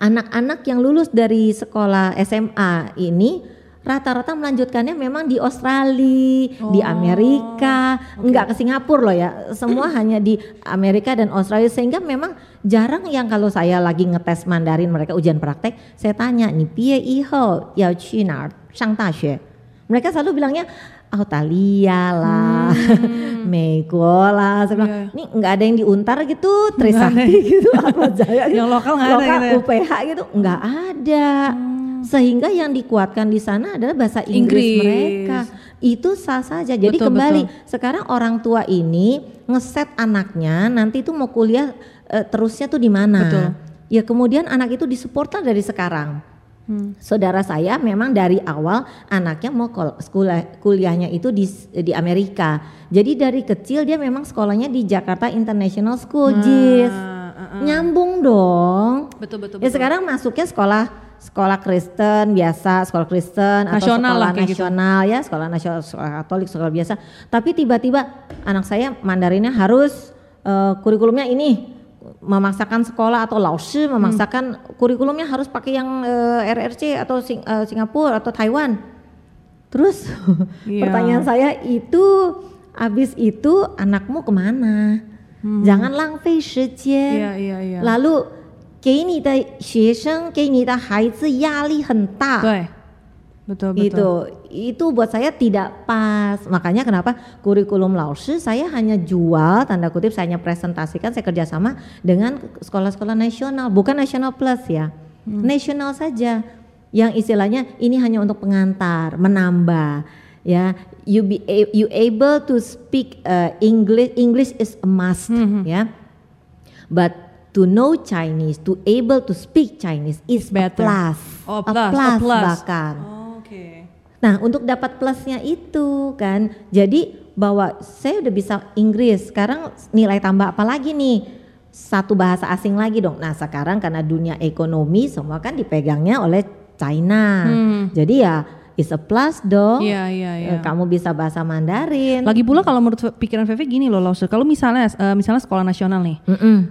[0.00, 3.44] anak-anak yang lulus dari sekolah SMA ini
[3.82, 9.30] rata-rata melanjutkannya memang di Australia, di Oh, Amerika, enggak ke Singapura loh ya.
[9.58, 14.90] Semua hanya di Amerika dan Australia sehingga memang jarang yang kalau saya lagi ngetes Mandarin
[14.90, 19.51] mereka ujian praktek, saya tanya nih, "Pie ihou yao qu nar shang daxue?"
[19.86, 20.64] Mereka selalu bilangnya
[21.12, 22.72] Australia lah,
[23.52, 24.64] Mego lah.
[24.64, 25.02] Saya bilang, Hmm.
[25.02, 25.12] Iya.
[25.12, 28.56] ini nggak ada yang diuntar gitu, Trisakti gitu, apa Jaya gitu.
[28.56, 29.52] Yang lokal nggak ada Lokal, gitu ya?
[29.58, 31.28] UPH gitu, nggak ada.
[32.02, 34.78] Sehingga yang dikuatkan di sana adalah bahasa Inggris, Inggris.
[34.80, 35.38] mereka.
[35.78, 36.74] Itu sah saja.
[36.74, 37.66] Jadi Betul, kembali, betul.
[37.66, 41.74] sekarang orang tua ini ngeset anaknya nanti itu mau kuliah
[42.06, 43.54] eh, terusnya tuh di mana.
[43.86, 46.31] Ya kemudian anak itu disupportlah dari sekarang.
[46.62, 46.94] Hmm.
[46.96, 51.42] Saudara saya memang dari awal anaknya mau kol- sekolah kuliahnya itu di
[51.74, 52.62] di Amerika.
[52.86, 56.94] Jadi dari kecil dia memang sekolahnya di Jakarta International School, JIS.
[56.94, 59.10] Nah, nyambung dong.
[59.18, 59.58] Betul betul.
[59.58, 60.84] Ya sekarang masuknya sekolah
[61.18, 64.62] sekolah Kristen biasa, sekolah Kristen atau Nasional sekolah lah kayak gitu.
[64.62, 66.94] nasional ya, sekolah nasional, sekolah Katolik, sekolah biasa.
[67.26, 68.00] Tapi tiba-tiba
[68.42, 70.10] anak saya Mandarinnya harus
[70.42, 71.71] eh, kurikulumnya ini
[72.21, 78.21] memaksakan sekolah atau laushi memaksakan kurikulumnya harus pakai yang eh, RRC atau Sing- eh, Singapura
[78.21, 78.77] atau Taiwan.
[79.67, 80.07] Terus
[80.63, 80.87] Iya.
[80.87, 82.03] pertanyaan saya itu
[82.71, 85.03] habis itu anakmu kemana?
[85.63, 87.13] Jangan lanfei 时间。
[87.19, 87.79] Iya iya iya.
[87.83, 88.25] 然后
[88.81, 92.65] 给你的学生、给你的孩子压力很大， Betul.
[93.47, 93.83] Betul betul.
[93.83, 94.09] gitu.
[94.52, 96.36] Itu buat saya tidak pas.
[96.44, 102.36] Makanya kenapa kurikulum laushi saya hanya jual tanda kutip saya hanya presentasikan saya kerjasama dengan
[102.60, 104.92] sekolah-sekolah nasional, bukan nasional plus ya,
[105.24, 106.44] nasional saja.
[106.92, 110.04] Yang istilahnya ini hanya untuk pengantar, menambah
[110.44, 110.76] ya.
[111.08, 114.12] You be a- you able to speak uh, English.
[114.14, 115.32] English is a must
[115.64, 115.88] ya.
[116.92, 117.16] But
[117.52, 120.84] to know Chinese, to able to speak Chinese is Better.
[120.84, 121.18] a plus.
[121.48, 122.44] Oh, A plus, oh, plus plus.
[122.44, 122.94] bahkan.
[123.00, 123.21] Oh.
[124.22, 130.54] Nah, untuk dapat plusnya itu kan, jadi bahwa saya udah bisa Inggris, sekarang nilai tambah
[130.54, 131.42] apa lagi nih?
[131.72, 133.18] Satu bahasa asing lagi dong.
[133.18, 136.46] Nah, sekarang karena dunia ekonomi semua kan dipegangnya oleh
[136.78, 137.48] China.
[137.48, 137.82] Hmm.
[137.90, 138.44] Jadi ya
[138.76, 139.82] is a plus dong.
[139.82, 140.50] Iya iya iya.
[140.56, 142.22] Eh, Kamu bisa bahasa Mandarin.
[142.22, 146.04] Lagi pula kalau menurut pikiran Feve gini loh Lause, kalau misalnya eh, misalnya sekolah nasional
[146.04, 146.20] nih,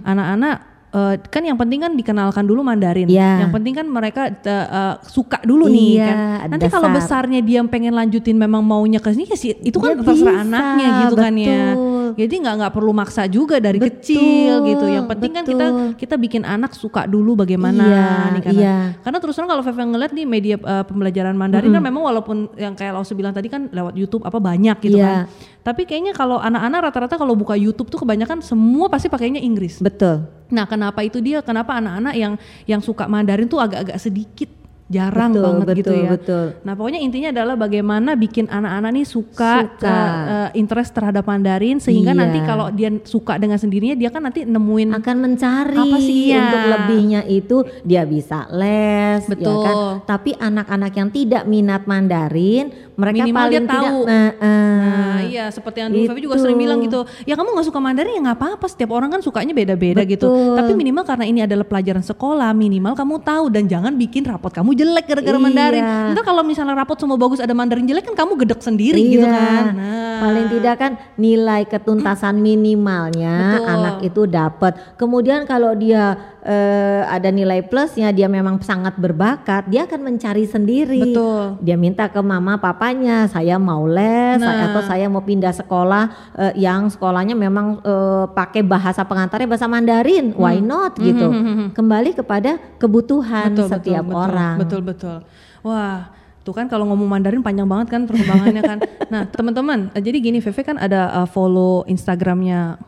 [0.06, 3.08] anak-anak eh, kan yang penting kan dikenalkan dulu Mandarin.
[3.08, 3.42] Iya.
[3.42, 6.16] Yang penting kan mereka eh, eh, suka dulu nih Iya, kan.
[6.52, 10.04] Nanti kalau besarnya dia pengen lanjutin memang maunya ke sini ya sih itu kan Ya
[10.04, 11.64] terserah bisa, anaknya gitu kan ya.
[11.72, 12.00] betul.
[12.12, 14.84] Jadi nggak nggak perlu maksa juga dari Betul, kecil gitu.
[14.86, 15.88] Yang penting kan kita betul.
[15.96, 18.76] kita bikin anak suka dulu bagaimana Iya, nih karena iya.
[19.00, 22.72] karena terus terang kalau Feve ngeliat nih media eh, pembelajaran Mandarin kan memang walaupun yang
[22.72, 25.24] kayak Lause bilang tadi kan lewat YouTube apa banyak gitu Iya.
[25.24, 25.24] kan.
[25.62, 29.78] Tapi kayaknya kalau anak-anak rata-rata kalau buka YouTube tuh kebanyakan semua pasti pakainya Inggris.
[29.78, 30.26] Betul.
[30.50, 31.38] Nah, kenapa itu dia?
[31.40, 32.34] Kenapa anak-anak yang
[32.66, 34.50] yang suka Mandarin tuh agak-agak sedikit
[34.92, 36.10] jarang Betul, banget gitu betul, ya.
[36.12, 36.46] betul.
[36.68, 39.88] Nah, pokoknya intinya adalah bagaimana bikin anak-anak nih suka, Suka.
[39.88, 42.20] eh, interest terhadap Mandarin sehingga Iya.
[42.20, 46.44] nanti kalau dia suka dengan sendirinya dia kan nanti nemuin akan mencari Apa sih, ya?
[46.44, 47.56] untuk lebihnya itu
[47.88, 49.64] dia bisa les ya Betul.
[49.64, 53.98] kan tapi anak-anak yang tidak minat Mandarin mereka Minimal paling dia tidak tahu.
[54.06, 57.02] nah, eh, Nah, iya seperti yang dulu juga sering bilang gitu.
[57.24, 58.66] Ya kamu nggak suka Mandarin ya nggak apa-apa.
[58.66, 60.26] Setiap orang kan sukanya beda-beda gitu.
[60.54, 64.72] Tapi minimal karena ini adalah pelajaran sekolah, minimal kamu tahu dan jangan bikin rapot kamu
[64.72, 65.42] jelek gara-gara Iya.
[65.42, 65.84] Mandarin.
[66.14, 69.34] Ntar kalau misalnya rapot semua bagus ada Mandarin jelek kan kamu gedek sendiri gitu Iya.
[69.34, 69.64] kan.
[69.74, 70.20] Nah.
[70.22, 73.66] Paling tidak kan nilai ketuntasan minimalnya Betul.
[73.68, 74.72] anak itu dapat.
[74.94, 81.14] Kemudian kalau dia eh, ada nilai plusnya, dia memang sangat berbakat, dia akan mencari sendiri.
[81.14, 81.62] Betul.
[81.62, 84.70] Dia minta ke mama papanya, saya mau les, Nah.
[84.70, 90.34] atau saya mau pindah sekolah eh, yang sekolahnya memang eh, pakai bahasa pengantarnya bahasa Mandarin.
[90.34, 91.30] Why not gitu?
[91.72, 94.54] Kembali kepada kebutuhan Betul, setiap betul, orang.
[94.58, 95.16] Betul betul.
[95.62, 96.10] Wah,
[96.42, 98.78] tuh kan kalau ngomong Mandarin panjang banget kan perkembangannya kan.
[99.12, 102.80] Nah teman-teman, jadi gini Veve kan ada follow Instagramnya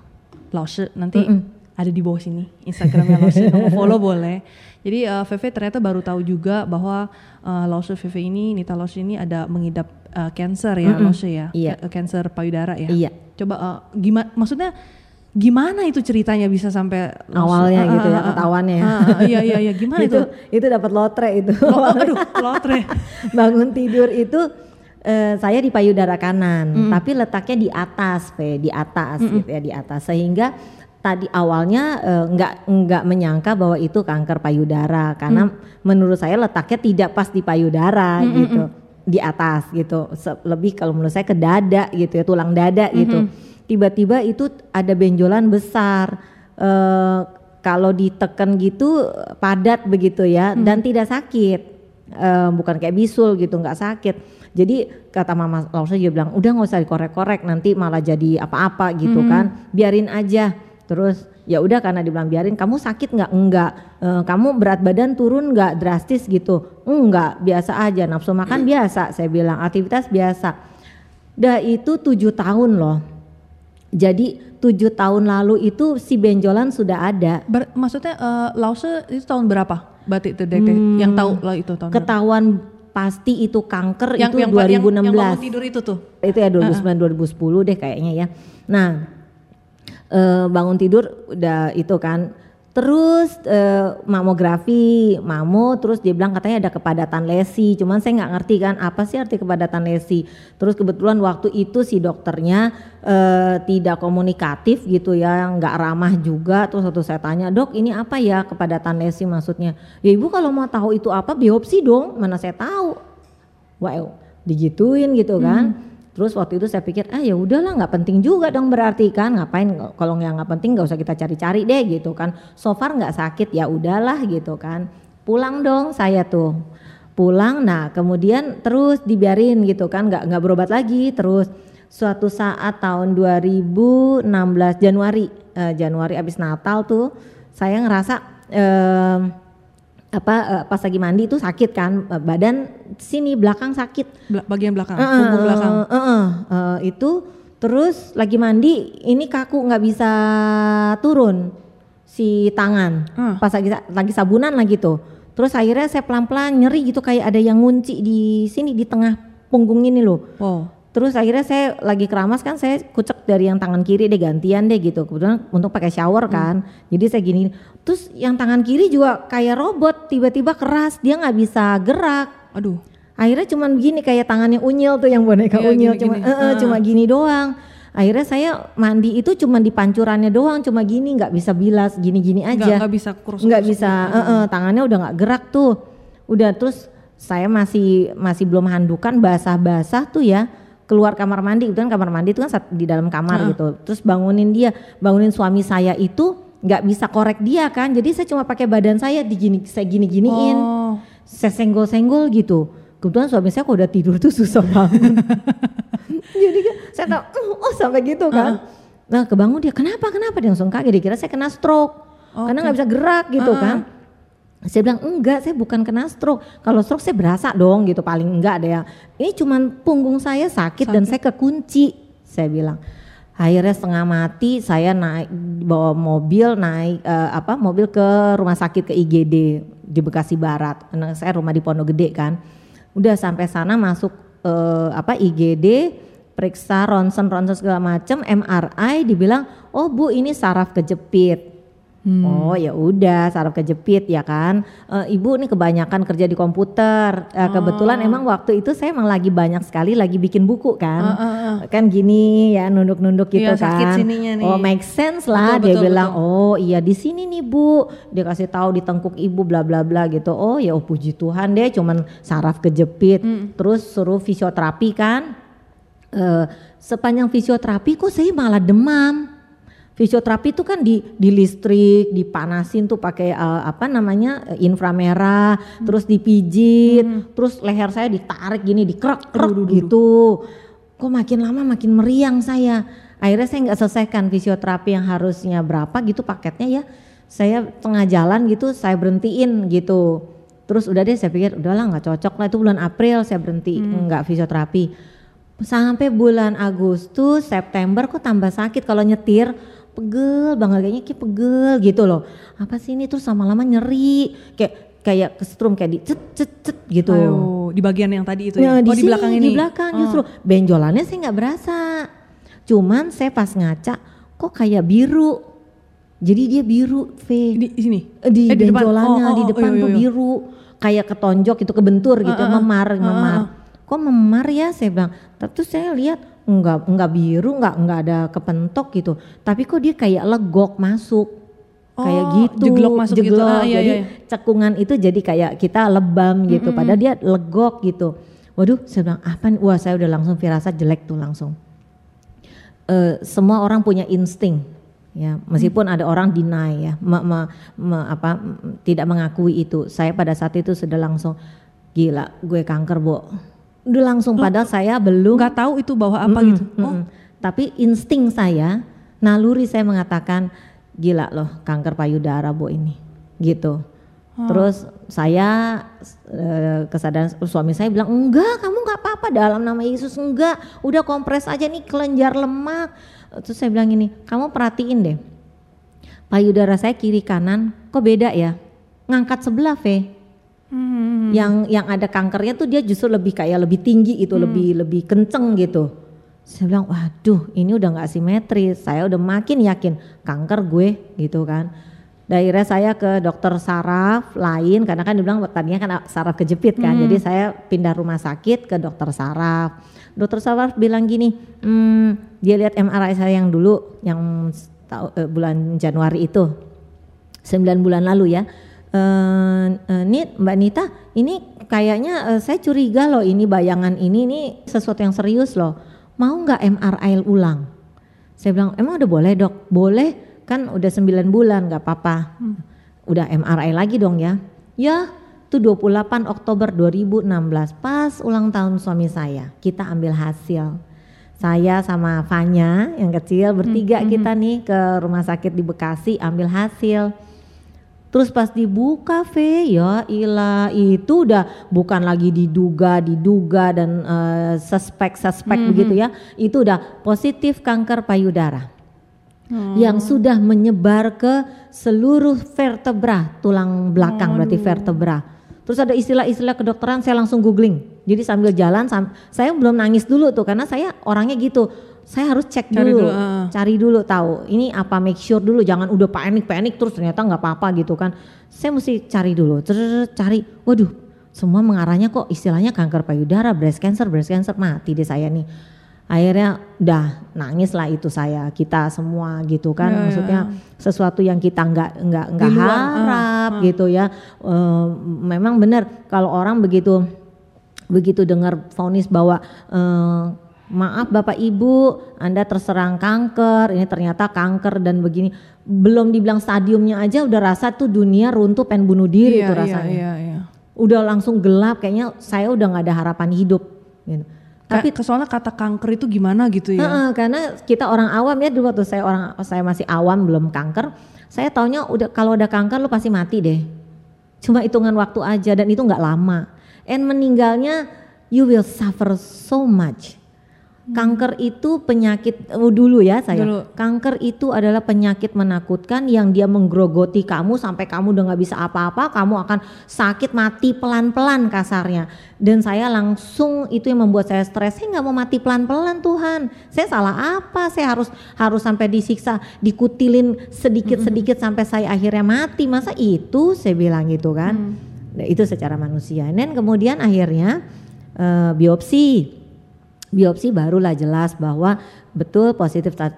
[0.56, 1.20] Laoshi nanti
[1.74, 3.46] ada di bawah sini Instagramnya Laoshi.
[3.46, 4.38] Kamu follow boleh.
[4.80, 7.08] Jadi eh, Veve ternyata baru tahu juga bahwa
[7.40, 11.74] uh, Laoshi Veve ini, Nita Laoshi ini ada mengidap eh, cancer ya Laoshi ya, Iya.
[11.76, 12.86] Ca- cancer payudara ya.
[12.86, 13.10] Iya.
[13.34, 14.30] Coba gimana?
[14.32, 14.70] Maksudnya
[15.34, 18.26] gimana itu ceritanya bisa sampai Awalnya Ah, gitu ah, ya ah, ah.
[18.30, 18.78] ketahuannya.
[18.78, 20.14] Ah, ah, iya iya iya gimana itu?
[20.14, 20.20] itu
[20.54, 21.52] itu dapat lotre itu.
[21.74, 22.86] Oh, aduh, lotre.
[23.34, 24.38] bangun tidur itu
[25.00, 26.90] eh, saya di payudara kanan, Mm.
[26.92, 30.54] tapi letaknya di atas, Fe, di atas gitu ya, di atas sehingga
[31.04, 35.12] tadi awalnya eh, nggak nggak menyangka bahwa itu kanker payudara.
[35.20, 35.84] Karena Mm.
[35.84, 38.62] menurut saya letaknya tidak pas di payudara gitu,
[39.04, 40.08] di atas gitu,
[40.42, 43.28] lebih kalau menurut saya ke dada gitu ya, tulang dada gitu.
[43.64, 46.32] Tiba-tiba itu ada benjolan besar.
[46.54, 47.20] eh,
[47.60, 51.60] kalau ditekan gitu padat begitu ya dan tidak sakit.
[52.14, 54.14] Eh, bukan kayak bisul gitu nggak sakit.
[54.54, 59.26] Jadi kata mama Lausa juga bilang udah nggak usah dikorek-korek nanti malah jadi apa-apa gitu
[59.26, 59.66] kan.
[59.74, 63.30] Biarin aja terus ya udah karena dibilang biarin kamu sakit nggak?
[63.32, 63.72] Enggak
[64.04, 66.84] Eh, kamu berat badan turun nggak drastis gitu?
[66.84, 68.04] Enggak biasa aja.
[68.04, 69.56] Nafsu makan biasa saya bilang.
[69.58, 70.60] Aktivitas biasa.
[71.32, 73.00] Dah itu tujuh tahun loh.
[73.88, 77.40] Jadi tujuh tahun lalu itu si benjolan sudah ada.
[77.48, 80.04] Ber- maksudnya eh, Lause itu tahun berapa?
[80.04, 81.96] Berarti itu detek yang tahu lah itu tahun berapa?
[82.04, 82.44] ketahuan
[82.92, 85.98] pasti itu kanker yang itu yang, 2016 yang, yang bangun tidur itu tuh.
[86.20, 88.26] itu ya 2009 2010 deh kayaknya ya.
[88.68, 89.08] Nah
[90.14, 92.30] eh, bangun tidur udah itu kan
[92.74, 97.78] Terus eh, mamografi, mamo, terus dia bilang katanya ada kepadatan lesi.
[97.78, 100.26] Cuman saya nggak ngerti kan apa sih arti kepadatan lesi.
[100.58, 102.74] Terus kebetulan waktu itu si dokternya
[103.06, 106.66] eh, tidak komunikatif gitu ya, nggak ramah juga.
[106.66, 109.78] Terus waktu saya tanya dok ini apa ya kepadatan lesi maksudnya?
[110.02, 112.98] Ya ibu kalau mau tahu itu apa biopsi dong, mana saya tahu.
[113.78, 115.78] Wow, digituin gitu kan.
[115.78, 115.93] Hmm.
[116.14, 119.66] Terus waktu itu saya pikir, ah ya udahlah nggak penting juga dong berarti kan, ngapain
[119.98, 122.30] kalau yang nggak penting nggak usah kita cari-cari deh gitu kan.
[122.54, 124.86] So far nggak sakit ya udahlah gitu kan.
[125.26, 126.54] Pulang dong saya tuh,
[127.18, 127.66] pulang.
[127.66, 131.10] Nah kemudian terus dibiarin gitu kan, nggak nggak berobat lagi.
[131.10, 131.50] Terus
[131.90, 134.22] suatu saat tahun 2016
[134.78, 135.26] Januari,
[135.58, 137.10] eh, Januari abis Natal tuh,
[137.50, 138.14] saya ngerasa
[138.54, 139.18] eh,
[140.14, 144.30] apa uh, pas lagi mandi itu sakit kan uh, badan sini belakang sakit.
[144.30, 145.72] Bel bagian belakang uh, punggung belakang.
[145.74, 147.26] uh, uh, uh, itu
[147.58, 150.10] terus lagi mandi ini kaku nggak bisa
[151.02, 151.50] turun
[152.06, 153.10] si tangan.
[153.18, 153.34] Uh.
[153.42, 155.02] pas lagi lagi sabunan lagi tuh.
[155.34, 159.18] Terus akhirnya saya pelan pelan nyeri gitu kayak ada yang ngunci di sini di tengah
[159.50, 160.22] punggung ini loh.
[160.38, 160.66] Oh.
[160.94, 164.78] Terus akhirnya saya lagi keramas kan saya kucek dari yang tangan kiri deh gantian deh
[164.78, 165.02] gitu.
[165.02, 166.62] Kebetulan untuk pakai shower kan.
[166.62, 166.86] Hmm.
[166.94, 167.50] Jadi saya gini.
[167.82, 172.30] Terus yang tangan kiri juga kayak robot tiba-tiba keras dia nggak bisa gerak.
[172.54, 172.78] Aduh.
[173.18, 176.30] Akhirnya cuman begini kayak tangannya unyil tuh yang boneka iya, unyil gini, cuma gini.
[176.30, 177.48] Uh, uh, cuma gini doang.
[177.94, 182.78] Akhirnya saya mandi itu cuma di pancurannya doang cuma gini nggak bisa bilas gini-gini aja.
[182.78, 183.42] Nggak bisa kurus.
[183.42, 183.90] Nggak bisa.
[183.90, 185.74] Uh, uh, tangannya udah nggak gerak tuh.
[186.30, 186.86] Udah terus
[187.18, 190.46] saya masih masih belum handukan basah-basah tuh ya
[190.84, 191.70] keluar kamar mandi.
[191.70, 193.46] Itu kan kamar mandi itu kan di dalam kamar uh.
[193.52, 193.66] gitu.
[193.84, 194.70] Terus bangunin dia.
[195.00, 197.92] Bangunin suami saya itu nggak bisa korek dia kan.
[197.92, 200.94] Jadi saya cuma pakai badan saya digini saya gini giniin oh.
[201.24, 202.72] saya senggol senggol gitu.
[203.00, 205.12] Kebetulan suami saya kok udah tidur tuh susah banget.
[206.32, 208.64] Jadi kan saya tahu oh, oh sampai gitu kan.
[208.64, 208.82] Uh.
[209.04, 210.08] nah kebangun dia kenapa?
[210.08, 210.40] Kenapa?
[210.40, 210.92] Dia langsung kaget.
[210.96, 212.04] Dikira saya kena stroke.
[212.34, 212.50] Okay.
[212.50, 213.58] karena nggak bisa gerak gitu uh.
[213.62, 213.76] kan
[214.64, 216.40] saya bilang enggak, saya bukan kena stroke.
[216.64, 218.80] Kalau stroke saya berasa dong gitu paling enggak ada ya.
[219.20, 220.94] Ini cuman punggung saya sakit, sakit.
[220.94, 221.92] dan saya kekunci.
[222.24, 222.80] Saya bilang.
[223.34, 225.26] Akhirnya setengah mati saya naik
[225.66, 229.34] bawa mobil naik uh, apa mobil ke rumah sakit ke IGD
[229.84, 230.86] di Bekasi Barat.
[230.88, 232.40] Karena saya rumah di Pondok Gede kan.
[232.94, 234.14] Udah sampai sana masuk
[234.46, 235.92] uh, apa IGD
[236.34, 241.53] periksa ronsen ronsen segala macam MRI dibilang oh bu ini saraf kejepit
[242.04, 242.20] Hmm.
[242.20, 244.60] Oh ya udah saraf kejepit ya kan.
[244.92, 247.32] E, ibu nih kebanyakan kerja di komputer.
[247.32, 248.06] E, kebetulan oh.
[248.06, 251.00] emang waktu itu saya emang lagi banyak sekali lagi bikin buku kan.
[251.00, 251.56] Uh, uh, uh.
[251.72, 253.96] Kan gini ya nunduk-nunduk gitu iya, kan.
[254.04, 254.44] nih.
[254.44, 256.28] Oh make sense lah betul, dia betul, bilang betul.
[256.28, 257.88] oh iya di sini nih Bu.
[258.12, 260.36] Dia kasih tahu di tengkuk ibu bla bla bla gitu.
[260.36, 263.24] Oh ya oh puji Tuhan deh cuman saraf kejepit.
[263.24, 263.56] Hmm.
[263.56, 265.40] Terus suruh fisioterapi kan.
[266.12, 269.33] E, sepanjang fisioterapi kok saya malah demam
[269.94, 275.86] Fisioterapi itu kan di di listrik, dipanasin tuh pakai uh, apa namanya inframerah, hmm.
[275.86, 277.30] terus dipijit, hmm.
[277.30, 280.42] terus leher saya ditarik gini, dikrek-krek gitu.
[280.98, 282.82] Kok makin lama makin meriang saya.
[283.22, 286.82] Akhirnya saya nggak selesaikan fisioterapi yang harusnya berapa gitu paketnya ya.
[287.30, 290.26] Saya tengah jalan gitu, saya berhentiin gitu.
[290.66, 294.10] Terus udah deh saya pikir udahlah nggak cocok lah itu bulan April saya berhenti hmm.
[294.10, 295.14] nggak fisioterapi.
[295.62, 299.54] Sampai bulan Agustus, September kok tambah sakit kalau nyetir
[299.94, 302.20] pegel banget kayaknya kayak pegel gitu loh.
[302.58, 303.06] Apa sih ini?
[303.06, 307.12] Terus lama-lama nyeri kayak kayak kestrum kayak di cet cet cet gitu.
[307.12, 308.82] Ayo, di bagian yang tadi itu ya, ya?
[308.82, 309.44] di oh sini, di belakang ini?
[309.44, 309.98] di belakang oh.
[310.02, 310.20] justru.
[310.42, 311.78] Benjolannya sih nggak berasa.
[312.64, 313.94] Cuman saya pas ngaca
[314.34, 315.54] kok kayak biru?
[316.24, 317.28] Jadi dia biru V.
[317.60, 318.00] Di sini?
[318.24, 319.82] Eh, di eh, benjolannya di depan, oh, oh, di depan oh, iya, iya.
[319.84, 320.32] tuh biru.
[320.80, 323.32] Kayak ketonjok itu kebentur gitu uh, uh, memar memar.
[323.32, 323.48] uh, uh.
[323.84, 324.72] kok memar ya?
[324.72, 325.12] Saya bilang.
[325.36, 329.12] Terus saya lihat enggak enggak biru enggak enggak ada kepentok gitu.
[329.40, 331.28] Tapi kok dia kayak legok masuk.
[331.94, 333.38] Oh, kayak gitu jeglok masuk jeglok.
[333.38, 334.04] gitu ah, iya, jadi iya.
[334.26, 336.68] cekungan itu jadi kayak kita lebam gitu.
[336.68, 336.78] Mm -hmm.
[336.78, 338.08] padahal dia legok gitu.
[338.54, 339.60] Waduh saya bilang apa nih?
[339.62, 341.54] Wah saya udah langsung firasat jelek tuh langsung.
[342.84, 344.62] Uh, semua orang punya insting
[345.14, 345.38] ya.
[345.46, 345.94] Meskipun hmm.
[345.94, 346.92] ada orang deny ya.
[346.98, 347.38] Me, me,
[347.78, 348.42] me, apa
[348.82, 349.86] tidak mengakui itu.
[349.86, 351.38] Saya pada saat itu sudah langsung
[351.94, 353.22] gila gue kanker bu
[353.84, 356.64] udah langsung padahal saya belum nggak tahu itu bawa apa mm -mm, gitu.
[356.80, 357.04] Oh.
[357.40, 358.80] Tapi insting saya,
[359.20, 360.48] naluri saya mengatakan
[360.96, 362.96] gila loh kanker payudara bu ini,
[363.36, 363.84] gitu.
[364.34, 364.48] Oh.
[364.48, 365.78] Terus saya
[366.26, 366.44] e,
[366.88, 371.68] kesadaran suami saya bilang enggak kamu nggak apa-apa dalam nama Yesus enggak udah kompres aja
[371.68, 372.96] nih kelenjar lemak.
[373.44, 375.18] Terus saya bilang ini kamu perhatiin deh
[376.34, 378.56] payudara saya kiri kanan kok beda ya
[379.06, 380.10] ngangkat sebelah Ve
[380.72, 381.30] Hmm.
[381.34, 384.44] Yang yang ada kankernya tuh dia justru lebih kayak lebih tinggi itu, hmm.
[384.48, 385.92] lebih lebih kenceng gitu.
[386.44, 388.84] Saya bilang, waduh ini udah nggak simetris.
[388.84, 389.94] Saya udah makin yakin
[390.24, 391.72] kanker gue gitu kan.
[392.24, 396.96] Daerah saya ke dokter saraf lain karena kan dibilang tadinya kan saraf kejepit kan.
[396.96, 397.08] Hmm.
[397.08, 399.80] Jadi saya pindah rumah sakit ke dokter saraf.
[400.16, 404.48] Dokter saraf bilang gini, hmm, dia lihat MRI saya yang dulu yang
[405.16, 406.44] eh, bulan Januari itu.
[407.44, 408.48] 9 bulan lalu ya.
[408.94, 409.66] Eh,
[410.06, 410.84] Nit, Mbak Nita,
[411.18, 414.40] ini kayaknya eh, saya curiga loh ini bayangan ini ini
[414.70, 415.74] sesuatu yang serius loh.
[416.14, 417.66] Mau nggak MRI ulang?
[418.38, 419.66] Saya bilang, emang udah boleh dok?
[419.66, 420.14] Boleh,
[420.46, 422.38] kan udah 9 bulan nggak apa-apa.
[423.10, 424.38] Udah MRI lagi dong ya.
[424.78, 425.10] Ya,
[425.50, 427.26] itu 28 Oktober 2016
[427.82, 429.50] pas ulang tahun suami saya.
[429.58, 430.78] Kita ambil hasil.
[431.34, 437.10] Saya sama Fanya yang kecil bertiga kita nih ke rumah sakit di Bekasi ambil hasil.
[438.14, 445.58] Terus pas dibuka V, ya ilah itu udah bukan lagi diduga, diduga dan eh, suspek-suspek
[445.74, 446.14] begitu ya.
[446.38, 448.70] Itu udah positif kanker payudara
[449.74, 451.44] yang sudah menyebar ke
[451.74, 455.20] seluruh vertebra tulang belakang berarti vertebra.
[455.64, 457.82] Terus ada istilah-istilah kedokteran saya langsung googling.
[458.04, 461.66] Jadi sambil jalan sam- saya belum nangis dulu tuh karena saya orangnya gitu.
[462.04, 463.44] Saya harus cek Cari dulu, dulu, ah.
[463.48, 467.72] cari dulu tahu ini apa make sure dulu jangan udah panik-panik terus ternyata nggak apa-apa
[467.80, 468.12] gitu kan.
[468.52, 470.44] Saya mesti cari dulu, terus cari.
[470.44, 470.92] Waduh,
[471.32, 475.44] semua mengarahnya kok istilahnya kanker payudara, breast cancer, breast cancer mati deh saya nih
[476.04, 480.40] akhirnya udah nangis lah itu saya kita semua gitu kan Ya, ya, maksudnya
[480.76, 484.12] sesuatu yang kita nggak nggak nggak ah, harap gitu ya
[484.44, 484.86] Eh,
[485.24, 487.08] memang benar kalau orang begitu
[487.88, 489.40] begitu dengar vonis bahwa
[489.72, 490.24] eh,
[490.72, 495.28] maaf bapak ibu anda terserang kanker ini ternyata kanker dan begini
[495.64, 499.62] belum dibilang stadiumnya aja udah rasa tuh dunia runtuh pengen bunuh diri Iya, tuh iya,
[499.64, 500.38] rasanya iya, iya.
[500.72, 503.62] udah langsung gelap kayaknya saya udah nggak ada harapan hidup
[504.08, 504.24] gitu.
[504.64, 506.82] Tapi soalnya kata kanker itu gimana gitu ya?
[506.82, 510.88] Heeh, karena kita orang awam ya dulu waktu saya orang saya masih awam belum kanker,
[511.28, 513.60] saya taunya udah kalau udah kanker lu pasti mati deh.
[514.40, 516.48] Cuma hitungan waktu aja dan itu nggak lama.
[516.88, 517.92] And meninggalnya
[518.32, 520.16] you will suffer so much.
[520.84, 523.40] Kanker itu penyakit oh, dulu ya saya.
[523.40, 523.72] Dulu.
[523.72, 529.08] Kanker itu adalah penyakit menakutkan yang dia menggerogoti kamu sampai kamu udah nggak bisa apa-apa,
[529.08, 529.58] kamu akan
[529.88, 532.04] sakit mati pelan-pelan kasarnya.
[532.36, 534.76] Dan saya langsung itu yang membuat saya stres.
[534.76, 536.52] Saya nggak mau mati pelan-pelan Tuhan.
[536.68, 537.72] Saya salah apa?
[537.72, 542.68] Saya harus harus sampai disiksa, dikutilin sedikit-sedikit sampai saya akhirnya mati.
[542.68, 544.76] Masa itu saya bilang gitu kan?
[545.16, 546.28] Nah, itu secara manusia.
[546.28, 547.64] Dan kemudian akhirnya
[548.20, 549.40] eh, biopsi
[550.14, 551.76] biopsi barulah jelas bahwa
[552.14, 553.10] betul positif eh,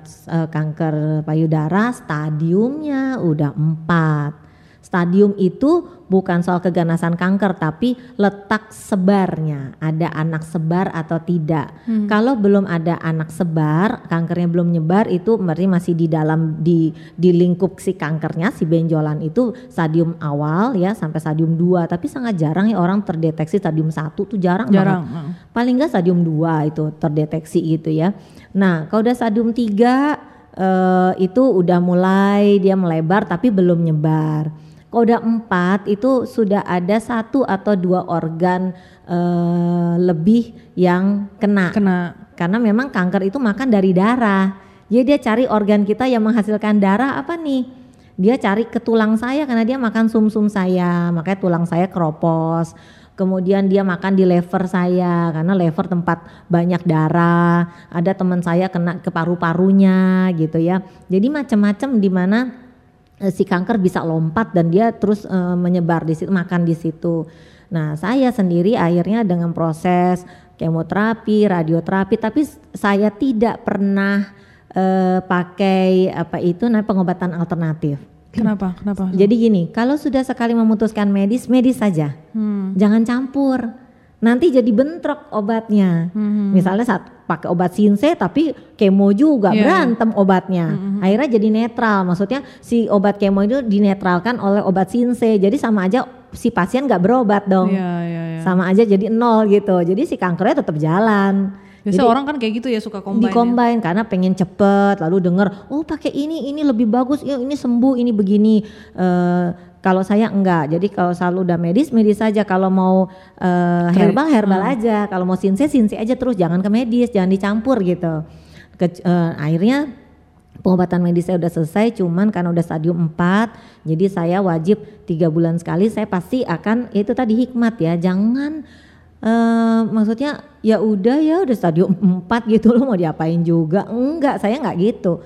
[0.49, 4.46] kanker payudara stadiumnya udah empat.
[4.87, 9.75] Stadium itu bukan soal keganasan kanker tapi letak sebarnya.
[9.83, 11.75] Ada anak sebar atau tidak.
[12.07, 17.35] Kalau belum ada anak sebar, kankernya belum nyebar itu berarti masih di dalam di di
[17.35, 22.71] lingkup si kankernya si benjolan itu stadium awal ya sampai stadium 2 tapi sangat jarang
[22.71, 25.03] ya orang terdeteksi stadium 1 tuh jarang banget Jarang.
[25.11, 25.31] heeh.
[25.51, 28.15] paling enggak stadium 2 itu terdeteksi gitu ya.
[28.55, 29.67] Nah, kalau udah stadium 3
[30.55, 34.66] eh, itu udah mulai dia melebar tapi belum nyebar.
[34.97, 38.73] Udah 4 itu sudah ada satu atau dua organ
[39.05, 41.69] eh, lebih yang kena.
[41.77, 42.17] Kena.
[42.33, 44.57] Karena memang kanker itu makan dari darah.
[44.89, 47.69] Jadi dia cari organ kita yang menghasilkan darah apa nih?
[48.17, 52.73] Dia cari ke tulang saya karena dia makan sumsum saya, makanya tulang saya keropos.
[53.17, 57.89] Kemudian dia makan di lever saya karena lever tempat banyak darah.
[57.93, 60.81] Ada teman saya kena ke paru-parunya gitu ya.
[61.09, 62.39] Jadi macam-macam di mana
[63.33, 67.25] si kanker bisa lompat dan dia terus eh, menyebar di situ, makan di situ.
[67.73, 70.23] Nah, saya sendiri akhirnya dengan proses
[70.57, 74.33] kemoterapi, radioterapi, tapi saya tidak pernah
[74.73, 77.97] eh, pakai apa itu namanya pengobatan alternatif.
[78.37, 78.77] Kenapa?
[78.77, 79.09] Kenapa?
[79.17, 82.13] Jadi gini, kalau sudah sekali memutuskan medis, medis saja.
[82.37, 82.77] Hmm.
[82.77, 83.86] Jangan campur.
[84.17, 86.09] Nanti jadi bentrok obatnya.
[86.11, 86.49] Hmm.
[86.51, 89.61] Misalnya saat pakai obat sinse tapi kemo juga Iya.
[89.61, 90.73] berantem obatnya.
[90.99, 92.09] Akhirnya jadi netral.
[92.09, 95.37] Maksudnya si obat kemo itu dinetralkan oleh obat sinse.
[95.37, 97.69] Jadi sama aja si pasien nggak berobat dong.
[97.69, 98.41] Iya, iya, iya.
[98.41, 99.85] Sama aja jadi nol gitu.
[99.85, 101.53] Jadi si kankernya tetap jalan.
[101.87, 103.31] Biasa Jadi- orang kan kayak gitu ya suka combine.
[103.31, 103.79] ya.
[103.79, 108.11] Karena pengen cepet lalu denger oh pakai ini ini lebih bagus ya ini sembuh ini
[108.11, 108.59] begini
[108.91, 109.49] Eh,
[109.85, 110.73] kalau saya enggak.
[110.73, 113.07] Jadi kalau selalu udah medis medis saja kalau mau
[113.39, 115.07] eh, herbal herbal aja.
[115.07, 116.35] Kalau mau sinse sinse aja terus.
[116.35, 118.27] Jangan ke medis jangan dicampur gitu.
[118.77, 119.93] Ke- eh, akhirnya
[120.61, 125.61] pengobatan medis saya udah selesai cuman karena udah stadium 4 jadi saya wajib tiga bulan
[125.61, 127.95] sekali saya pasti akan itu tadi hikmat ya.
[127.95, 128.67] Jangan
[129.17, 131.95] eh maksudnya ya udah ya udah stadium
[132.27, 133.87] 4 gitu loh mau diapain juga.
[133.87, 135.23] Enggak saya enggak gitu